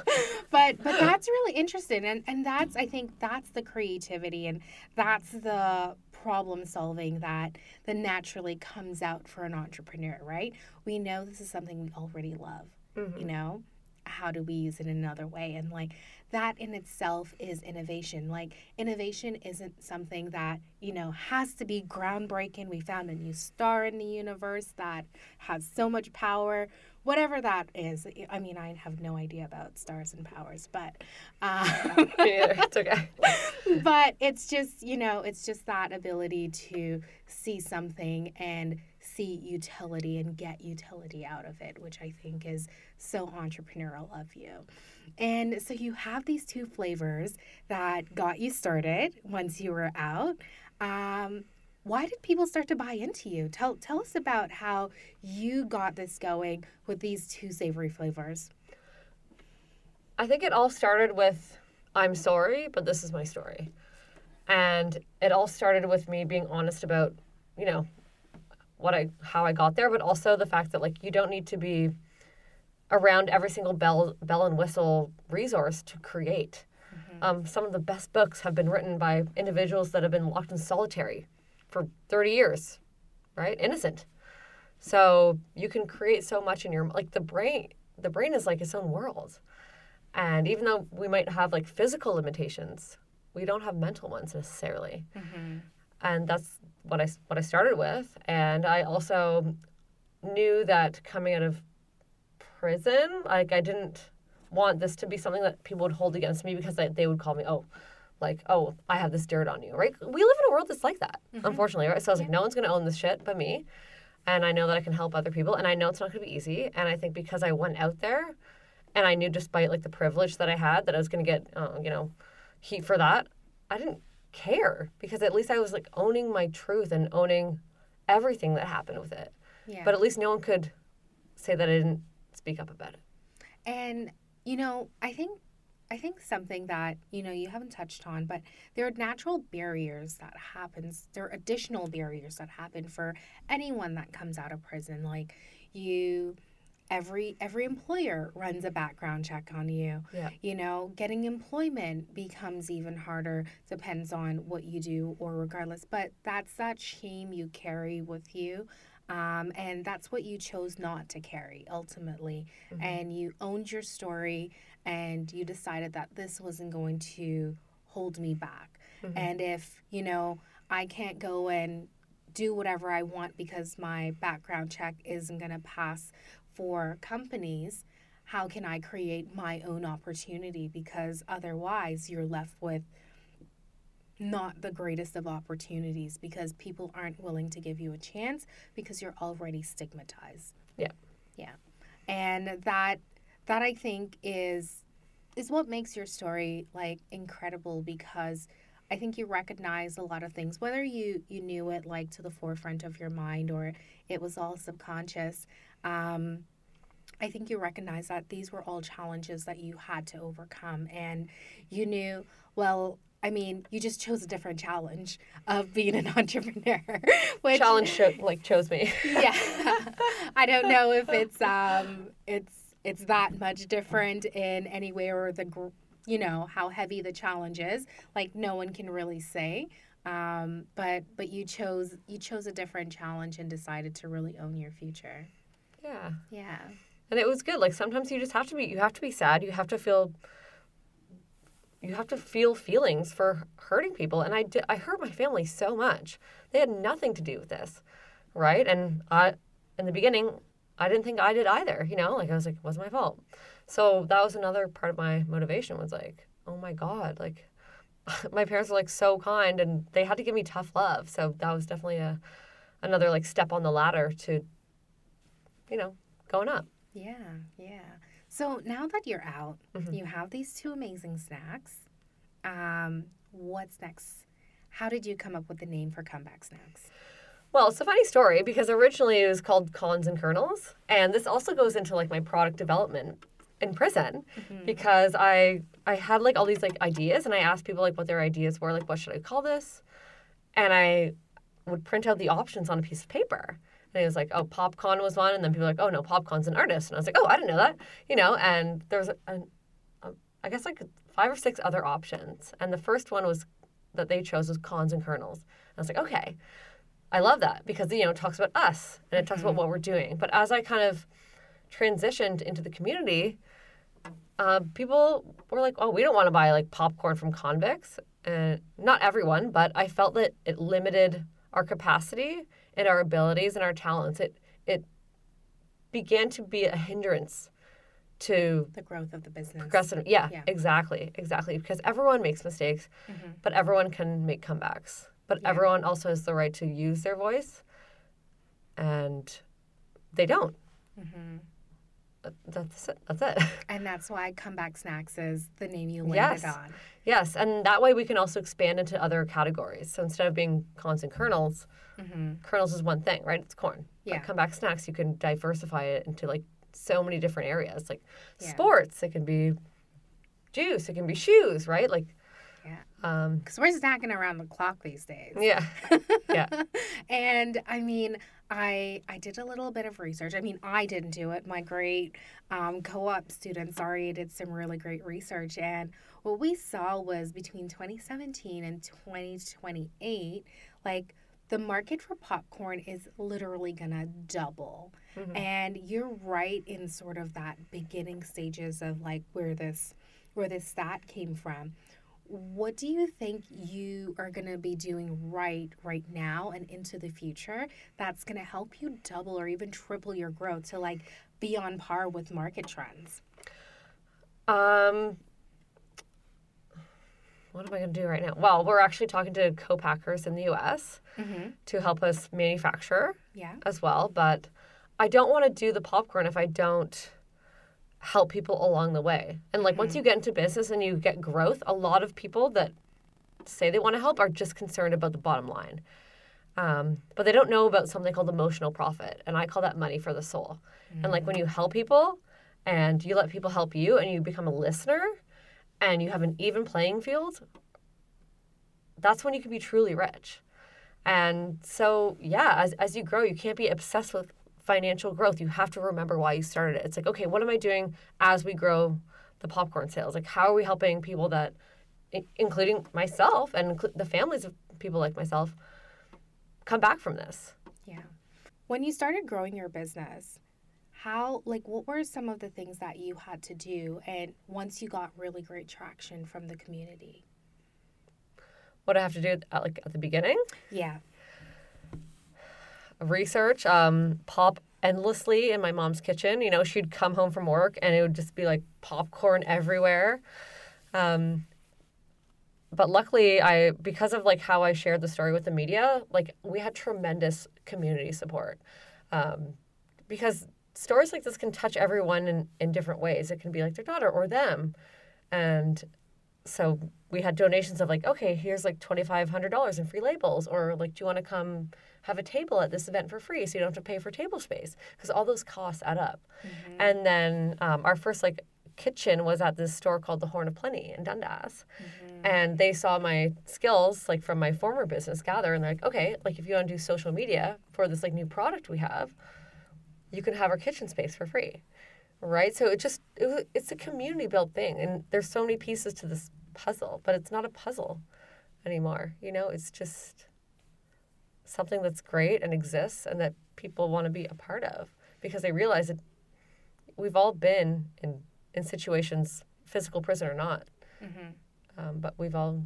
[0.50, 4.60] but but that's really interesting, and and that's I think that's the creativity, and
[4.94, 10.52] that's the problem solving that that naturally comes out for an entrepreneur, right?
[10.84, 13.18] We know this is something we already love, mm-hmm.
[13.18, 13.62] you know
[14.06, 15.92] how do we use it in another way and like
[16.30, 18.28] that in itself is innovation.
[18.28, 22.68] Like innovation isn't something that you know has to be groundbreaking.
[22.68, 25.06] We found a new star in the universe that
[25.38, 26.68] has so much power
[27.06, 28.04] whatever that is.
[28.28, 30.92] I mean i have no idea about stars and powers but
[31.40, 31.68] um,
[32.18, 33.10] yeah, it's okay.
[33.82, 38.80] but it's just you know it's just that ability to see something and
[39.16, 44.34] see utility and get utility out of it, which I think is so entrepreneurial of
[44.36, 44.64] you.
[45.18, 47.36] And so you have these two flavors
[47.68, 50.36] that got you started once you were out.
[50.80, 51.44] Um,
[51.84, 53.48] why did people start to buy into you?
[53.48, 54.90] Tell tell us about how
[55.22, 58.50] you got this going with these two savory flavors.
[60.18, 61.58] I think it all started with
[61.94, 63.70] I'm sorry, but this is my story.
[64.48, 67.14] And it all started with me being honest about,
[67.56, 67.86] you know,
[68.86, 71.46] what I how I got there, but also the fact that like you don't need
[71.48, 71.90] to be
[72.92, 76.64] around every single bell bell and whistle resource to create.
[76.94, 77.24] Mm-hmm.
[77.24, 80.52] Um, some of the best books have been written by individuals that have been locked
[80.52, 81.26] in solitary
[81.66, 82.78] for 30 years,
[83.34, 83.58] right?
[83.58, 84.06] Innocent.
[84.78, 87.70] So you can create so much in your like the brain.
[87.98, 89.40] The brain is like its own world,
[90.14, 92.98] and even though we might have like physical limitations,
[93.34, 95.04] we don't have mental ones necessarily.
[95.16, 95.56] Mm-hmm
[96.02, 98.16] and that's what I what I started with.
[98.26, 99.54] And I also
[100.22, 101.60] knew that coming out of
[102.58, 104.10] prison, like I didn't
[104.50, 107.18] want this to be something that people would hold against me because they, they would
[107.18, 107.64] call me, oh,
[108.20, 109.94] like, oh, I have this dirt on you, right?
[110.00, 112.02] We live in a world that's like that, unfortunately, right?
[112.02, 113.66] So I was like, no one's going to own this shit but me.
[114.26, 115.54] And I know that I can help other people.
[115.54, 116.70] And I know it's not going to be easy.
[116.74, 118.34] And I think because I went out there
[118.94, 121.30] and I knew despite like the privilege that I had that I was going to
[121.30, 122.10] get, uh, you know,
[122.60, 123.26] heat for that,
[123.70, 124.00] I didn't
[124.36, 127.58] care because at least I was like owning my truth and owning
[128.06, 129.32] everything that happened with it.
[129.66, 129.82] Yeah.
[129.84, 130.70] But at least no one could
[131.34, 132.02] say that I didn't
[132.34, 133.00] speak up about it.
[133.64, 134.10] And
[134.44, 135.40] you know, I think
[135.90, 138.42] I think something that you know you haven't touched on, but
[138.74, 141.08] there are natural barriers that happens.
[141.14, 143.14] There are additional barriers that happen for
[143.48, 145.02] anyone that comes out of prison.
[145.02, 145.34] Like
[145.72, 146.36] you,
[146.90, 150.02] every every employer runs a background check on you.
[150.12, 150.30] Yeah.
[150.42, 153.44] You know, getting employment becomes even harder.
[153.68, 155.84] Depends on what you do or regardless.
[155.88, 158.66] But that's that shame you carry with you.
[159.08, 162.46] Um, and that's what you chose not to carry ultimately.
[162.80, 164.50] And you owned your story
[164.84, 168.78] and you decided that this wasn't going to hold me back.
[169.14, 171.86] And if, you know, I can't go and
[172.34, 176.10] do whatever I want because my background check isn't going to pass
[176.56, 177.84] for companies,
[178.24, 180.66] how can I create my own opportunity?
[180.66, 182.82] Because otherwise, you're left with
[184.18, 189.02] not the greatest of opportunities because people aren't willing to give you a chance because
[189.02, 190.54] you're already stigmatized.
[190.76, 190.92] Yeah.
[191.36, 191.52] Yeah.
[192.08, 193.00] And that
[193.46, 194.82] that I think is
[195.36, 198.48] is what makes your story like incredible because
[198.90, 202.22] I think you recognize a lot of things whether you you knew it like to
[202.22, 203.72] the forefront of your mind or
[204.08, 205.46] it was all subconscious.
[205.84, 206.44] Um,
[207.20, 211.28] I think you recognize that these were all challenges that you had to overcome and
[211.70, 216.80] you knew well I mean, you just chose a different challenge of being an entrepreneur.
[217.40, 218.92] Which, Challenge cho- like chose me.
[219.04, 219.34] yeah
[220.36, 222.52] i don't know if it's um it's
[222.84, 225.72] it's that much different in any way or the
[226.06, 229.66] you know how heavy the challenge is like no one can really say
[230.04, 234.56] um but but you chose you chose a different challenge and decided to really own
[234.58, 235.26] your future
[235.86, 236.10] yeah.
[236.30, 236.58] yeah
[237.10, 237.60] And it was good.
[237.60, 239.42] Like sometimes you just have to be you have to be sad.
[239.42, 240.12] You have to feel
[241.82, 244.22] you have to feel feelings for hurting people.
[244.22, 246.18] And I did I hurt my family so much.
[246.50, 247.82] They had nothing to do with this.
[248.34, 248.66] Right?
[248.66, 249.34] And I
[249.78, 250.30] in the beginning
[250.78, 252.16] I didn't think I did either, you know?
[252.16, 253.18] Like I was like, it wasn't my fault.
[253.66, 257.48] So that was another part of my motivation was like, oh my God, like
[258.32, 261.08] my parents were like so kind and they had to give me tough love.
[261.08, 262.20] So that was definitely a
[262.82, 264.44] another like step on the ladder to
[265.70, 265.94] you know,
[266.28, 266.66] going up.
[266.92, 267.14] yeah
[267.58, 267.80] yeah
[268.28, 269.92] so now that you're out Mhm.
[269.98, 271.74] you have these two amazing snacks
[272.44, 274.26] um what's next
[274.70, 276.82] how did you come up with the name for comeback snacks
[277.52, 281.26] Well, it's a funny story because originally it was called Cons and Kernels, and this
[281.26, 283.24] also goes into like my product development
[283.62, 284.24] in prison
[284.66, 288.08] because I I had like all these like ideas and I asked people like what
[288.08, 289.82] their ideas were, like what should I call this,
[290.54, 291.14] and I
[291.66, 293.58] would print out the options on a piece of paper.
[293.96, 296.02] And it was like, oh, PopCon was one, and then people were like, oh no,
[296.02, 297.76] PopCon's an artist, and I was like, oh, I didn't know that,
[298.10, 298.34] you know.
[298.36, 299.14] And there was, a,
[300.44, 300.82] I guess like
[301.14, 303.46] five or six other options, and the first one was
[303.94, 305.38] that they chose was Cons and Kernels.
[305.38, 306.36] And I was like, okay,
[307.10, 309.68] I love that because you know it talks about us and it talks about what
[309.68, 310.16] we're doing.
[310.16, 311.06] But as I kind of
[311.70, 313.38] transitioned into the community,
[314.38, 318.60] uh, people were like, "Oh, we don't want to buy like popcorn from convicts." And
[318.76, 322.42] not everyone, but I felt that it limited our capacity
[322.76, 324.20] and our abilities and our talents.
[324.20, 324.36] It
[324.66, 324.84] it
[325.92, 327.48] began to be a hindrance
[328.18, 330.06] to the growth of the business progressive.
[330.06, 330.42] Yeah, Yeah.
[330.46, 331.58] exactly, exactly.
[331.58, 333.34] Because everyone makes mistakes, Mhm.
[333.42, 335.06] but everyone can make comebacks.
[335.26, 335.50] But Yeah.
[335.50, 337.62] everyone also has the right to use their voice,
[338.76, 339.40] and
[340.12, 340.56] they don't.
[340.98, 341.40] Mhm.
[342.26, 342.98] That- That's it.
[343.06, 343.42] That's it.
[343.68, 346.56] And that's why Comeback Snacks is the name you landed Yes.
[346.56, 346.72] on.
[347.04, 349.92] yes, and that way we can also expand into other categories.
[349.92, 351.66] So instead of being Cons and Kernels,
[351.98, 353.40] hmm kernels is one thing, right?
[353.40, 353.86] It's corn.
[354.04, 354.18] Yeah.
[354.18, 358.02] But comeback snacks, you can diversify it into like so many different areas, like
[358.40, 358.50] Yeah.
[358.50, 359.02] sports.
[359.02, 359.52] It can be
[360.52, 360.88] juice.
[360.88, 361.90] It can be shoes, right?
[361.90, 362.06] Like,
[362.64, 362.76] Yeah.
[363.02, 365.36] um, Because we're snacking around the clock these days.
[365.40, 365.64] yeah,
[366.28, 366.48] yeah.
[367.08, 368.16] and I mean,
[368.50, 370.34] I I did a little bit of research.
[370.34, 371.46] I mean, I didn't do it.
[371.46, 372.16] My great
[372.50, 375.90] um, co-op students already did some really great research, and
[376.22, 380.44] what we saw was between 2017 and 2028,
[380.84, 381.14] like
[381.48, 384.92] the market for popcorn is literally gonna double.
[385.16, 385.36] Mhm.
[385.36, 389.94] And you're right in sort of that beginning stages of like where this
[390.34, 391.72] where this stat came from.
[392.28, 396.98] What do you think you are going to be doing right right now and into
[396.98, 401.02] the future that's going to help you double or even triple your growth to like
[401.40, 403.22] be on par with market trends?
[404.48, 405.16] Um,
[407.52, 408.34] what am I going to do right now?
[408.36, 411.00] Well, we're actually talking to co-packers in the U.S.
[411.18, 411.50] Mm-hmm.
[411.66, 413.54] to help us manufacture Yeah.
[413.64, 414.10] as well.
[414.12, 414.48] But
[414.98, 417.10] I don't want to do the popcorn if I don't
[418.06, 419.40] help people along the way.
[419.52, 422.50] And like once you get into business and you get growth, a lot of people
[422.50, 422.72] that
[423.44, 425.80] say they want to help are just concerned about the bottom line.
[426.56, 429.22] Um, but they don't know about something called emotional profit.
[429.26, 430.58] And I call that money for the soul.
[431.02, 432.18] And like when you help people
[432.64, 435.02] and you let people help you and you become a listener
[435.80, 437.40] and you have an even playing field,
[439.00, 440.40] that's when you can be truly rich.
[441.04, 444.32] And so, yeah, as, as you grow, you can't be obsessed with
[444.66, 445.40] financial growth.
[445.40, 446.84] You have to remember why you started it.
[446.84, 449.00] It's like, okay, what am I doing as we grow
[449.38, 450.14] the popcorn sales?
[450.14, 451.54] Like, how are we helping people that,
[452.36, 455.54] including myself and the families of people like myself,
[456.64, 457.54] come back from this?
[457.86, 458.02] Yeah.
[458.66, 460.40] When you started growing your business,
[460.90, 464.82] how like what were some of the things that you had to do and once
[464.82, 467.24] you got really great traction from the community?
[468.84, 470.38] What I have to do at, like at the beginning?
[470.70, 470.96] Yeah.
[473.00, 476.40] Research, um, pop endlessly in my mom's kitchen.
[476.40, 480.20] You know, she'd come home from work and it would just be like popcorn everywhere.
[480.94, 481.46] Um,
[482.72, 486.34] but luckily, I because of like how I shared the story with the media, like
[486.42, 488.60] we had tremendous community support.
[489.12, 489.54] Um,
[490.08, 493.30] because stories like this can touch everyone in, in different ways.
[493.30, 494.74] It can be like their daughter or them.
[495.32, 495.82] And
[496.44, 496.78] so
[497.10, 500.46] we had donations of like, okay, here's like twenty five hundred dollars in free labels,
[500.46, 501.70] or like, do you want to come
[502.06, 504.10] have a table at this event for free, so you don't have to pay for
[504.10, 506.20] table space because all those costs add up.
[506.78, 508.42] And then um, our first like
[508.76, 511.64] kitchen was at this store called the Horn of Plenty in Dundas,
[512.22, 516.16] and they saw my skills like from my former business Gather, and they're like, okay,
[516.24, 519.12] like if you want to do social media for this like new product we have,
[520.12, 521.62] you can have our kitchen space for free.
[522.20, 522.54] Right?
[522.54, 526.06] So it just it, it's a community built thing and there's so many pieces to
[526.06, 528.00] this puzzle but it's not a puzzle
[528.64, 529.48] anymore you know?
[529.48, 530.26] It's just
[531.48, 535.42] something that's great and exists and that people want to be a part of because
[535.42, 535.98] they realize that
[536.96, 538.22] we've all been in
[538.54, 540.68] in situations physical prison or not.
[541.78, 542.62] Um, but we've all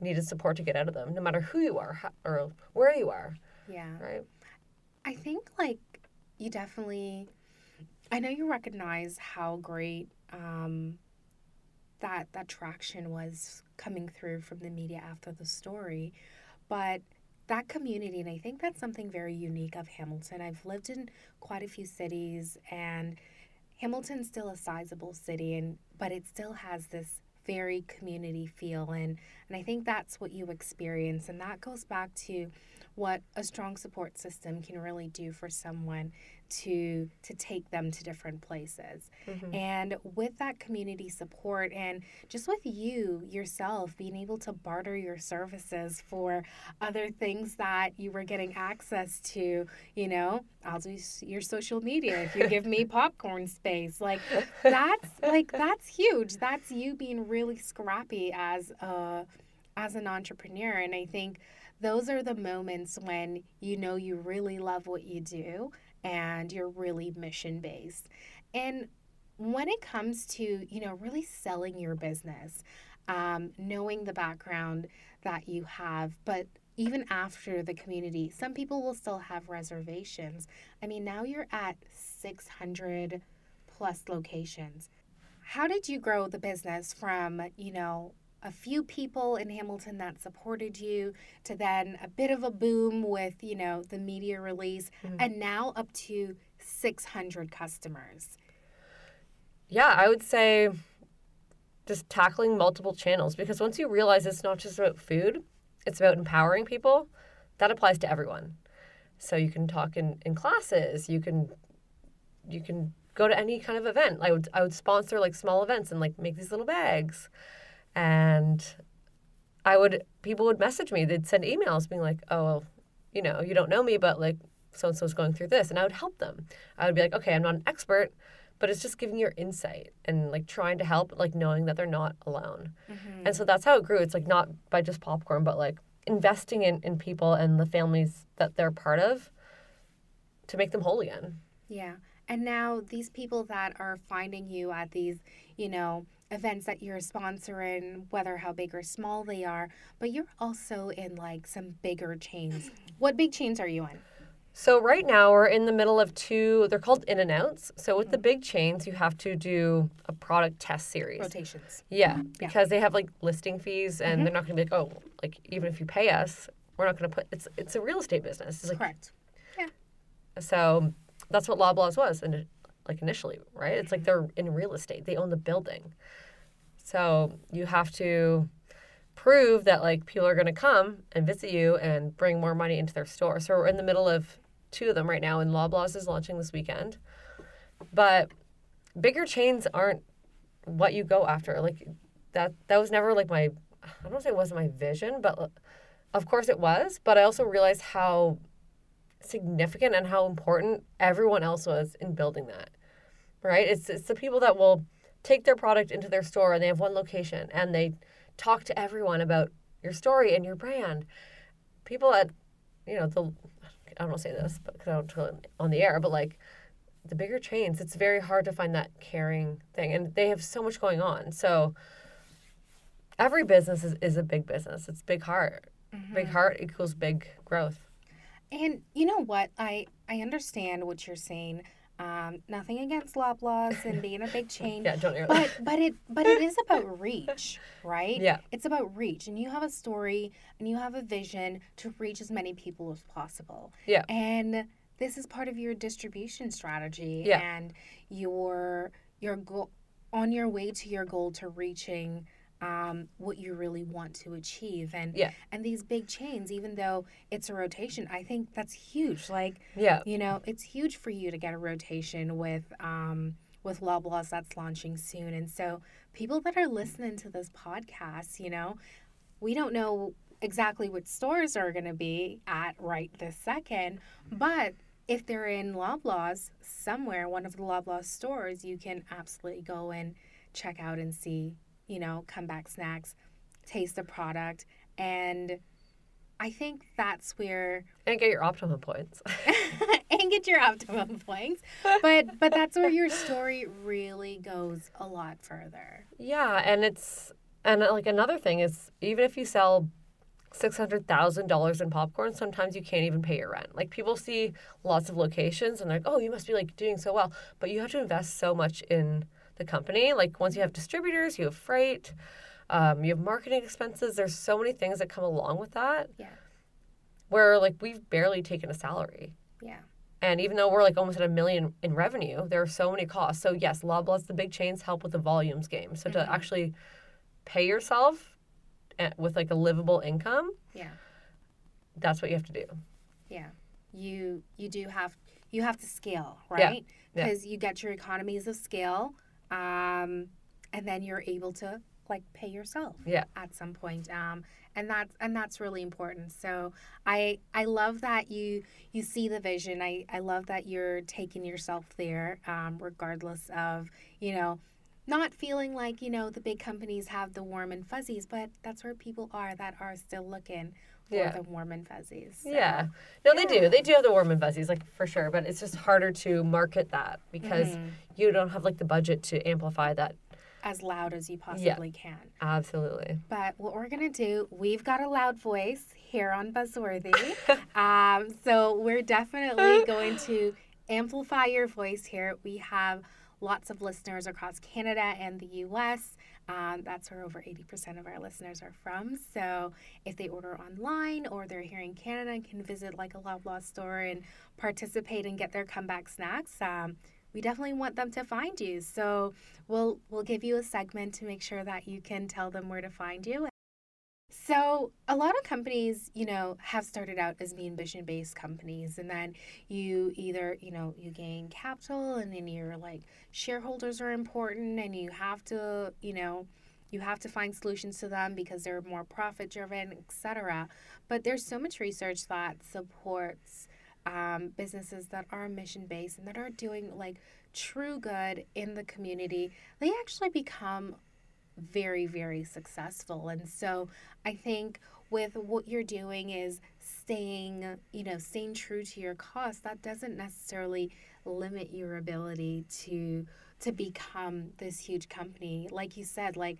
[0.00, 2.94] needed support to get out of them no matter who you are how, or where
[2.94, 3.34] you are
[3.68, 3.98] Yeah.
[4.00, 4.22] right?
[5.04, 5.78] I think like
[6.38, 7.28] you definitely
[8.12, 10.98] I know you recognize how great um
[12.00, 16.12] that that traction was coming through from the media after the story,
[16.68, 17.02] but
[17.50, 20.40] that community and I think that's something very unique of Hamilton.
[20.40, 21.10] I've lived in
[21.40, 23.16] quite a few cities and
[23.78, 29.18] Hamilton's still a sizable city and but it still has this very community feel and
[29.48, 32.52] and I think that's what you experience and that goes back to
[32.94, 36.12] what a strong support system can really do for someone
[36.50, 39.10] to to take them to different places.
[39.26, 39.54] Mm-hmm.
[39.54, 45.18] And with that community support and just with you yourself being able to barter your
[45.18, 46.44] services for
[46.80, 52.22] other things that you were getting access to, you know, I'll do your social media
[52.22, 54.00] if you give me popcorn space.
[54.00, 54.20] Like
[54.62, 56.36] that's like that's huge.
[56.36, 59.26] That's you being really scrappy as a
[59.76, 61.38] as an entrepreneur and I think
[61.80, 65.72] those are the moments when you know you really love what you do
[66.04, 68.08] and you're really mission based.
[68.54, 68.88] And
[69.36, 72.62] when it comes to, you know, really selling your business,
[73.08, 74.86] um, knowing the background
[75.22, 80.46] that you have, but even after the community, some people will still have reservations.
[80.82, 83.20] I mean, now you're at 600
[83.66, 84.88] plus locations.
[85.40, 90.20] How did you grow the business from, you know, a few people in Hamilton that
[90.20, 91.12] supported you
[91.44, 95.16] to then a bit of a boom with, you know, the media release mm-hmm.
[95.18, 98.38] and now up to 600 customers?
[99.68, 100.70] Yeah, I would say
[101.86, 105.42] just tackling multiple channels because once you realize it's not just about food,
[105.86, 107.08] it's about empowering people,
[107.58, 108.54] that applies to everyone.
[109.18, 111.50] So you can talk in, in classes, you can
[112.48, 114.18] you can go to any kind of event.
[114.22, 117.28] I would I would sponsor like small events and like make these little bags.
[117.94, 118.64] And
[119.64, 122.64] I would people would message me, they'd send emails being like, "Oh, well,
[123.12, 124.36] you know, you don't know me, but like
[124.72, 126.46] so and so's going through this." And I would help them.
[126.78, 128.12] I would be like, "Okay, I'm not an expert,
[128.58, 131.86] but it's just giving your insight and like trying to help like knowing that they're
[131.86, 133.26] not alone mm-hmm.
[133.26, 136.62] and so that's how it grew it's like not by just popcorn but like investing
[136.62, 139.30] in, in people and the families that they're part of
[140.46, 141.94] to make them whole again Yeah.
[142.28, 145.20] And now these people that are finding you at these,
[145.56, 149.68] you know, events that you're sponsoring, whether how big or small they are,
[149.98, 152.70] but you're also in like some bigger chains.
[152.98, 153.98] What big chains are you in?
[154.52, 156.66] So right now we're in the middle of two.
[156.68, 157.70] They're called in and outs.
[157.76, 158.22] So with the mm.
[158.22, 161.20] big chains, you have to do a product test series.
[161.20, 161.84] Rotations.
[161.88, 162.22] Yeah, Yeah.
[162.38, 164.34] because they have like listing fees, and they're mm-hmm.
[164.34, 167.10] not going to be like, oh, like even if you pay us, we're not going
[167.10, 167.26] to put.
[167.30, 168.60] It's it's a real estate business.
[168.60, 169.12] It's like Correct.
[169.58, 169.68] Yeah.
[170.40, 170.92] So
[171.30, 172.46] that's what Loblaws was, and
[172.88, 173.74] like initially, right?
[173.74, 174.04] It's like mm-hmm.
[174.06, 175.04] they're in real estate.
[175.04, 175.92] They own the building,
[176.84, 178.48] so you have to
[179.14, 182.78] prove that like people are going to come and visit you and bring more money
[182.78, 183.38] into their store.
[183.38, 184.38] So we're in the middle of
[184.70, 186.96] two of them right now, and Loblaws is launching this weekend.
[187.92, 188.30] But
[188.98, 190.02] bigger chains aren't
[190.64, 191.60] what you go after.
[191.60, 191.86] Like
[192.32, 193.50] that that was never like my
[193.82, 195.50] I don't say it wasn't my vision, but
[196.14, 197.00] of course it was.
[197.02, 198.38] But I also realized how
[199.20, 202.70] significant and how important everyone else was in building that.
[203.42, 203.68] Right?
[203.68, 204.84] It's it's the people that will
[205.22, 207.92] take their product into their store and they have one location and they
[208.36, 209.50] talk to everyone about
[209.82, 211.06] your story and your brand.
[211.84, 212.30] People at
[212.86, 215.70] you know the I don't want to say this, but I don't tell it on
[215.70, 216.38] the air, but like
[217.04, 220.62] the bigger chains, it's very hard to find that caring thing, and they have so
[220.62, 221.32] much going on.
[221.32, 221.74] So
[223.18, 224.88] every business is, is a big business.
[224.88, 225.70] It's big heart.
[226.14, 226.32] Big mm-hmm.
[226.32, 227.80] heart equals big growth.
[228.52, 229.50] And you know what?
[229.58, 231.62] I I understand what you're saying.
[232.00, 234.84] Um, nothing against Loblaws and being a big chain.
[234.84, 238.18] Yeah, don't but but it but it is about reach, right?
[238.20, 238.38] Yeah.
[238.52, 242.20] It's about reach, and you have a story and you have a vision to reach
[242.22, 243.72] as many people as possible.
[243.86, 244.04] Yeah.
[244.08, 244.64] And
[244.98, 247.40] this is part of your distribution strategy Yeah.
[247.40, 247.72] and
[248.08, 249.70] your your goal
[250.12, 252.26] on your way to your goal to reaching
[252.62, 255.30] um, what you really want to achieve and Yeah.
[255.52, 260.02] and these big chains even though it's a rotation i think that's huge like Yeah.
[260.04, 264.56] you know it's huge for you to get a rotation with um with loblaws that's
[264.56, 265.80] launching soon and so
[266.12, 268.76] people that are listening to this podcast you know
[269.40, 274.00] we don't know exactly what stores are going to be at right this second
[274.30, 274.74] but
[275.08, 280.14] if they're in loblaws somewhere one of the loblaws stores you can absolutely go and
[280.52, 281.52] check out and see
[281.90, 283.14] you know comeback snacks
[283.66, 284.64] taste the product
[284.98, 285.58] and
[286.38, 289.22] i think that's where And get your optimum points.
[290.10, 291.62] and get your optimum points.
[292.02, 296.06] But but that's where your story really goes a lot further.
[296.18, 297.32] yeah, and it's
[297.64, 299.88] and like another thing is even if you sell
[300.52, 303.74] six hundred thousand dollars in popcorn, sometimes you can't even pay your rent.
[303.74, 306.98] Like people see lots of locations and they're like, oh, you must be like doing
[306.98, 309.24] so well, but you have to invest so much in
[309.60, 310.12] the company.
[310.12, 312.12] Like once you have distributors, you have freight,
[312.70, 314.16] um, you have marketing expenses.
[314.16, 316.08] There's so many things that come along with that.
[316.18, 316.26] Yeah.
[317.28, 319.34] Where like we've barely taken a salary.
[319.62, 319.80] Yeah.
[320.22, 323.06] And even though we're like almost at a million in revenue, there are so many
[323.06, 323.40] costs.
[323.42, 325.94] So yes, Loblaws, the big chains help with the volumes game.
[325.94, 326.74] So to actually
[327.44, 328.34] pay yourself
[328.98, 330.90] eh, with like a livable income, Yeah.
[331.96, 332.64] that's what you have to do.
[333.28, 333.46] Yeah.
[333.92, 335.16] You you do have
[335.50, 336.64] you have to scale, Yeah.
[336.64, 336.84] right?
[337.14, 337.24] Yeah.
[337.24, 339.14] Because you get your economies of scale,
[339.50, 340.26] um,
[340.72, 343.24] and then you're able to like pay yourself Yeah.
[343.36, 344.10] at some point.
[344.10, 344.42] Um,
[344.76, 346.30] and that's and that's really important.
[346.32, 346.72] So
[347.06, 349.82] I I love that you you see the vision.
[349.82, 353.88] I I love that you're taking yourself there, um, regardless of
[354.20, 354.58] you know.
[355.06, 358.84] Not feeling like, you know, the big companies have the warm and fuzzies, but that's
[358.84, 360.72] where people are that are still looking
[361.10, 361.32] Yeah.
[361.32, 362.38] the warm and fuzzies.
[362.42, 362.86] So, Yeah.
[363.24, 363.68] No, they do.
[363.68, 365.30] They do have the warm and fuzzies, like for sure.
[365.30, 367.88] But it's just harder to market that because Mm-hmm.
[368.16, 370.14] you don't have like the budget to amplify that.
[370.62, 372.18] as loud as you possibly can.
[372.42, 373.18] Absolutely.
[373.30, 377.14] But what we're gonna do, we've got a loud voice here on Buzzworthy,
[377.74, 380.54] um, so we're definitely going to
[380.90, 382.36] amplify your voice here.
[382.44, 383.02] We have
[383.40, 386.16] lots of listeners across Canada and the U.S.
[386.48, 389.16] Um, that's where over 80% of our listeners are from.
[389.32, 389.72] So
[390.04, 393.62] if they order online or they're here in Canada and can visit like a Loblaw
[393.62, 394.22] store and
[394.56, 396.96] participate and get their comeback snacks, um,
[397.32, 398.80] we definitely want them to find you.
[398.80, 399.34] So
[399.68, 402.80] we'll we'll give you a segment to make sure that you can tell them where
[402.80, 403.49] to find you.
[404.50, 409.08] So a lot of companies, you know, have started out as being mission-based companies, and
[409.08, 409.34] then
[409.68, 414.96] you either, you know, you gain capital, and then you're like shareholders are important, and
[414.96, 416.48] you have to, you know,
[416.90, 420.68] you have to find solutions to them because they're more profit-driven, etc.
[421.06, 423.68] But there's so much research that supports
[424.04, 427.20] um, businesses that are mission-based and that are doing like
[427.54, 429.52] true good in the community.
[429.78, 430.96] They actually become
[431.60, 433.28] very very successful.
[433.28, 433.88] And so
[434.24, 434.80] i think
[435.10, 440.16] with what you're doing is staying you know staying true to your cause that doesn't
[440.16, 440.90] necessarily
[441.24, 443.26] limit your ability to
[443.58, 445.68] to become this huge company.
[445.70, 446.58] Like you said like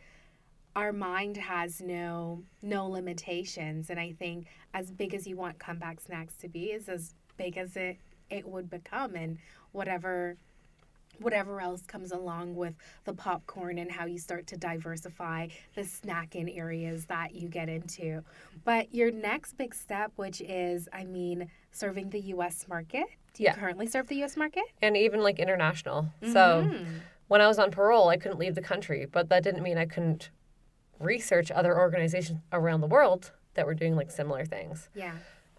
[0.77, 3.91] our mind has no no limitations.
[3.91, 7.57] And i think as big as you want comeback snacks to be is as big
[7.57, 7.99] as it
[8.29, 9.15] it would become.
[9.15, 9.39] And
[9.73, 10.37] whatever
[11.21, 16.57] whatever else comes along with the popcorn and how you start to diversify the snacking
[16.57, 18.23] areas that you get into.
[18.65, 23.05] But your next big step, which is, I mean, serving the US market.
[23.35, 23.55] Do you Yeah.
[23.55, 24.65] currently serve the US market?
[24.83, 26.09] and even like international.
[26.23, 27.01] So Mhm.
[27.29, 29.87] when I was on parole, I couldn't leave the country, but that didn't mean I
[29.87, 30.31] couldn't
[30.99, 34.89] research other organizations around the world that were doing like similar things.
[34.95, 35.13] Yeah.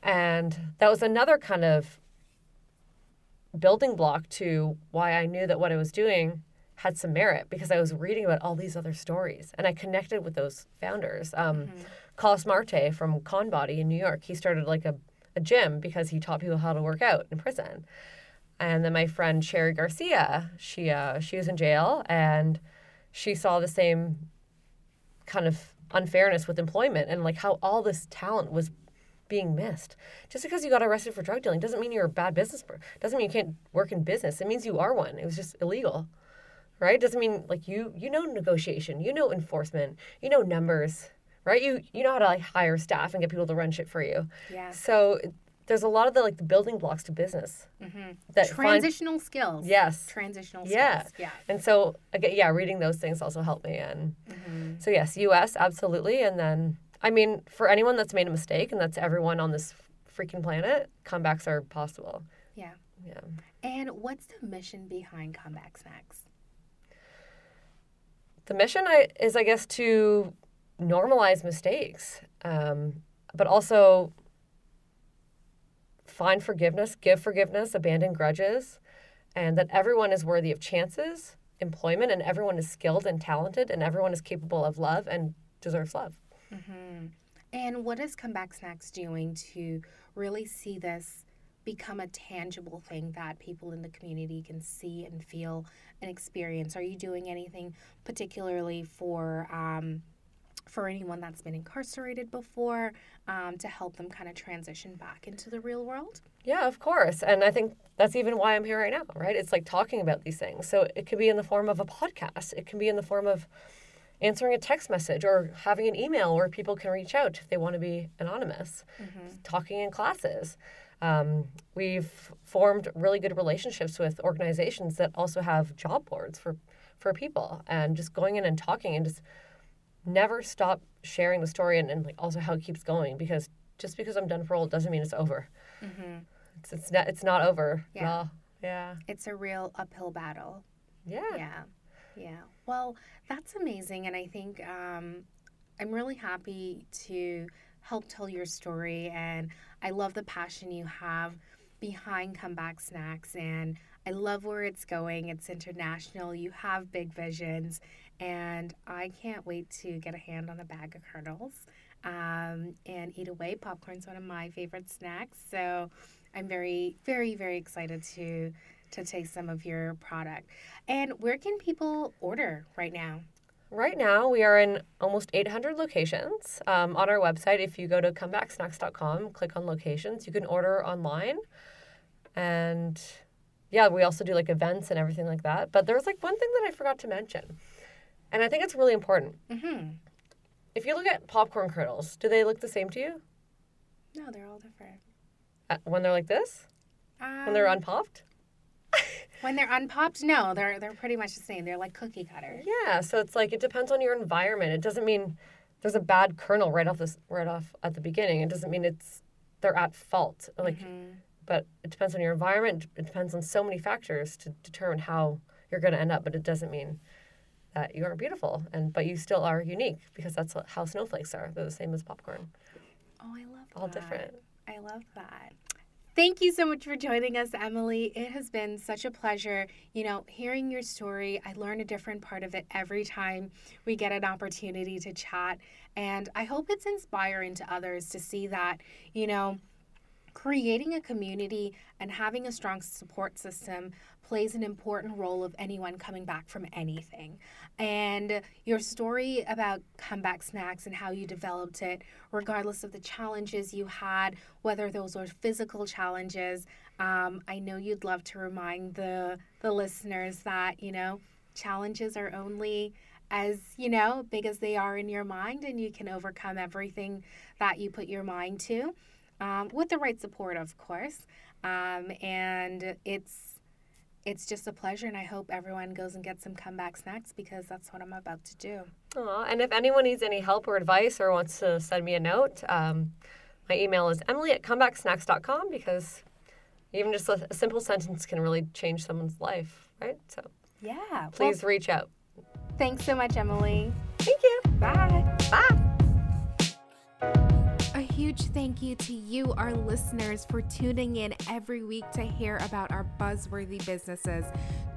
[0.03, 1.99] And that was another kind of
[3.61, 6.43] building block to why I knew that what I was doing
[6.75, 10.25] had some merit because I was reading about all these other stories and I connected
[10.25, 11.33] with those founders.
[11.37, 11.69] Um,
[12.15, 14.95] Coss Marte from Conbody in New York, he started like a,
[15.35, 17.85] a gym because he taught people how to work out in prison.
[18.59, 22.59] And then my friend Sherry Garcia, she uh, she was in jail and
[23.11, 24.17] she saw the same
[25.25, 28.71] kind of unfairness with employment and like how all this talent was
[29.35, 29.95] being missed.
[30.29, 32.83] Just because you got arrested for drug dealing doesn't mean you're a bad business person.
[33.01, 34.41] Doesn't mean you can't work in business.
[34.41, 35.17] It means you are one.
[35.17, 36.07] It was just illegal.
[36.79, 36.99] Right?
[36.99, 40.93] Doesn't mean like you you know negotiation, you know enforcement, you know numbers,
[41.45, 41.61] right?
[41.61, 44.01] You you know how to like hire staff and get people to run shit for
[44.03, 44.27] you.
[44.51, 44.71] Yeah.
[44.71, 45.19] So
[45.67, 48.09] there's a lot of the like the building blocks to business mm-hmm.
[48.35, 49.67] that find Transitional skills.
[49.67, 50.07] yes.
[50.07, 50.99] Transitional Yeah.
[51.03, 51.13] skills.
[51.19, 51.29] Yeah.
[51.47, 53.75] And so again, yeah, reading those things also helped me.
[53.77, 54.79] And Mm-hmm.
[54.83, 55.55] so yes, U.S.
[55.67, 56.17] absolutely.
[56.27, 59.73] And then I mean, for anyone that's made a mistake, and that's everyone on this
[60.15, 62.23] freaking planet, comebacks are possible.
[62.55, 62.71] Yeah.
[63.05, 63.21] Yeah.
[63.63, 66.19] And what's the mission behind Comeback Snacks?
[68.45, 70.33] The mission I, is, I guess, to
[70.79, 73.01] normalize mistakes, um,
[73.33, 74.13] but also
[76.05, 78.79] find forgiveness, give forgiveness, abandon grudges,
[79.35, 83.81] and that everyone is worthy of chances, employment, and everyone is skilled and talented, and
[83.81, 86.15] everyone is capable of love and deserves love.
[86.53, 87.07] Mm-hmm.
[87.53, 89.81] And what is Comeback Snacks doing to
[90.15, 91.25] really see this
[91.63, 95.65] become a tangible thing that people in the community can see and feel
[96.01, 96.75] and experience?
[96.75, 100.01] Are you doing anything particularly for um,
[100.67, 102.93] for anyone that's been incarcerated before
[103.27, 106.21] um, to help them kind of transition back into the real world?
[106.45, 107.23] Yeah, of course.
[107.23, 109.35] And I think that's even why I'm here right now, right?
[109.35, 110.67] It's like talking about these things.
[110.67, 113.03] So it could be in the form of a podcast, it can be in the
[113.03, 113.47] form of
[114.21, 117.57] answering a text message or having an email where people can reach out if they
[117.57, 118.83] want to be anonymous,
[119.43, 120.57] talking in classes.
[121.01, 126.55] Um, we've formed really good relationships with organizations that also have job boards for,
[126.99, 129.21] for people and just going in and talking and just
[130.05, 133.49] never stop sharing the story and, and like also how it keeps going because
[133.79, 135.47] just because I'm done for parole doesn't mean it's over.
[135.83, 136.19] Mm-hmm.
[136.59, 137.83] It's it's not it's not over.
[137.95, 138.03] Yeah.
[138.03, 138.29] No.
[138.61, 138.95] Yeah.
[139.07, 140.63] It's a real uphill battle.
[141.05, 141.35] Yeah.
[141.35, 141.63] Yeah.
[142.15, 142.41] Yeah.
[142.65, 142.95] Well,
[143.29, 144.07] that's amazing.
[144.07, 145.17] And I think um,
[145.79, 147.47] I'm really happy to
[147.81, 149.09] help tell your story.
[149.09, 149.49] And
[149.81, 151.33] I love the passion you have
[151.79, 153.35] behind Comeback Snacks.
[153.35, 155.29] And I love where it's going.
[155.29, 156.35] It's international.
[156.35, 157.81] You have big visions.
[158.19, 161.53] And I can't wait to get a hand on a bag of kernels
[162.03, 163.55] um, and eat away.
[163.55, 165.39] Popcorn's one of my favorite snacks.
[165.49, 165.89] So
[166.35, 168.53] I'm very, very, very excited to
[168.91, 170.47] to taste some of your product.
[170.87, 173.21] And where can people order right now?
[173.69, 176.61] Right now, we are in almost 800 locations.
[176.67, 180.85] Um, on our website, if you go to comebacksnacks.com, click on locations, you can order
[180.85, 181.37] online.
[182.35, 183.01] And
[183.71, 185.71] yeah, we also do like events and everything like that.
[185.71, 187.57] But there's like one thing that I forgot to mention.
[188.31, 189.35] And I think it's really important.
[189.49, 189.91] Mm-hmm.
[190.75, 193.21] If you look at popcorn kernels, do they look the same to you
[194.15, 194.99] No, they're all different.
[195.69, 196.67] uh, when they're like this?
[197.19, 198.23] When they're Um, unpopped?
[199.41, 201.65] When they're unpopped, no, they're they're pretty much the same.
[201.65, 202.61] They're like cookie cutter.
[202.85, 204.71] Yeah, so it's like it depends on your environment.
[204.71, 205.37] It doesn't mean
[205.81, 208.41] there's a bad kernel right off this right off at the beginning.
[208.41, 209.23] It doesn't mean it's
[209.61, 210.49] they're at fault.
[210.57, 211.15] Like, Mhm.
[211.45, 212.87] but it depends on your environment.
[212.95, 215.39] It depends on so many factors to determine how
[215.69, 216.23] you're going to end up.
[216.23, 216.99] But it doesn't mean
[217.73, 221.33] that you aren't beautiful, and but you still are unique because that's what, how snowflakes
[221.33, 221.51] are.
[221.53, 222.49] They're the same as popcorn,
[223.23, 223.77] Oh, I love that.
[223.79, 223.93] all that.
[223.93, 224.33] different.
[224.67, 225.53] I love that.
[226.13, 228.11] Thank you so much for joining us, Emily.
[228.13, 231.41] It has been such a pleasure, you know, hearing your story.
[231.45, 233.49] I learn a different part of it every time
[233.85, 235.57] we get an opportunity to chat.
[235.95, 238.79] And I hope it's inspiring to others to see that,
[239.13, 239.59] you know,
[240.33, 243.91] creating a community and having a strong support system
[244.31, 247.37] plays an important role of anyone coming back from anything.
[247.79, 252.01] And your story about comeback snacks and how you developed it,
[252.31, 256.65] regardless of the challenges you had, whether those were physical challenges,
[256.97, 261.19] um, I know you'd love to remind the the listeners that you know
[261.53, 262.93] challenges are only
[263.31, 267.21] as you know big as they are in your mind, and you can overcome everything
[267.59, 268.95] that you put your mind to
[269.41, 271.17] um, with the right support, of course.
[271.65, 273.50] Um, and it's
[274.25, 277.65] it's just a pleasure, and I hope everyone goes and gets some comeback snacks because
[277.65, 278.81] that's what I'm about to do.
[279.17, 282.19] Aw, and if anyone needs any help or advice or wants to send me a
[282.19, 283.11] note, um,
[283.69, 286.23] my email is emily at comebacksnacks.com because
[286.93, 290.17] even just a, a simple sentence can really change someone's life, right?
[290.27, 290.41] So
[290.81, 291.29] Yeah.
[291.31, 292.09] please reach out.
[292.77, 293.91] Thanks so much, Emily.
[294.17, 294.61] Thank you.
[294.79, 295.37] Bye.
[295.51, 295.87] Bye.
[298.21, 302.91] Huge thank you to you, our listeners, for tuning in every week to hear about
[302.91, 304.45] our buzzworthy businesses.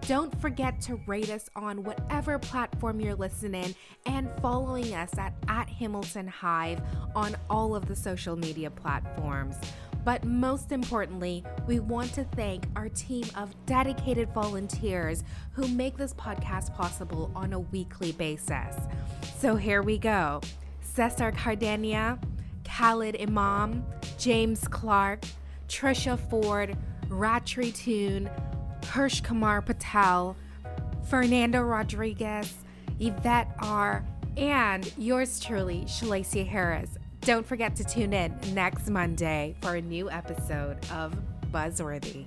[0.03, 5.71] Don't forget to rate us on whatever platform you're listening and following us at, at
[5.71, 6.83] Hamilton Hive
[7.17, 9.57] on all of the social media platforms.
[10.05, 16.13] But most importantly, we want to thank our team of dedicated volunteers who make this
[16.13, 18.77] podcast possible on a weekly basis.
[19.39, 20.43] So here we go
[20.83, 22.19] Cesar Cardania,
[22.65, 23.85] Khalid Imam,
[24.19, 25.25] James Clark,
[25.69, 26.77] Trisha Ford,
[27.09, 28.31] Ratri Toon,
[28.87, 30.37] Hirsch Kumar Patel,
[31.05, 32.55] Fernando Rodriguez,
[32.99, 34.05] Yvette R.,
[34.37, 36.99] and yours truly, Shalacia Harris.
[37.21, 41.17] Don't forget to tune in next Monday for a new episode of
[41.53, 42.27] Buzzworthy.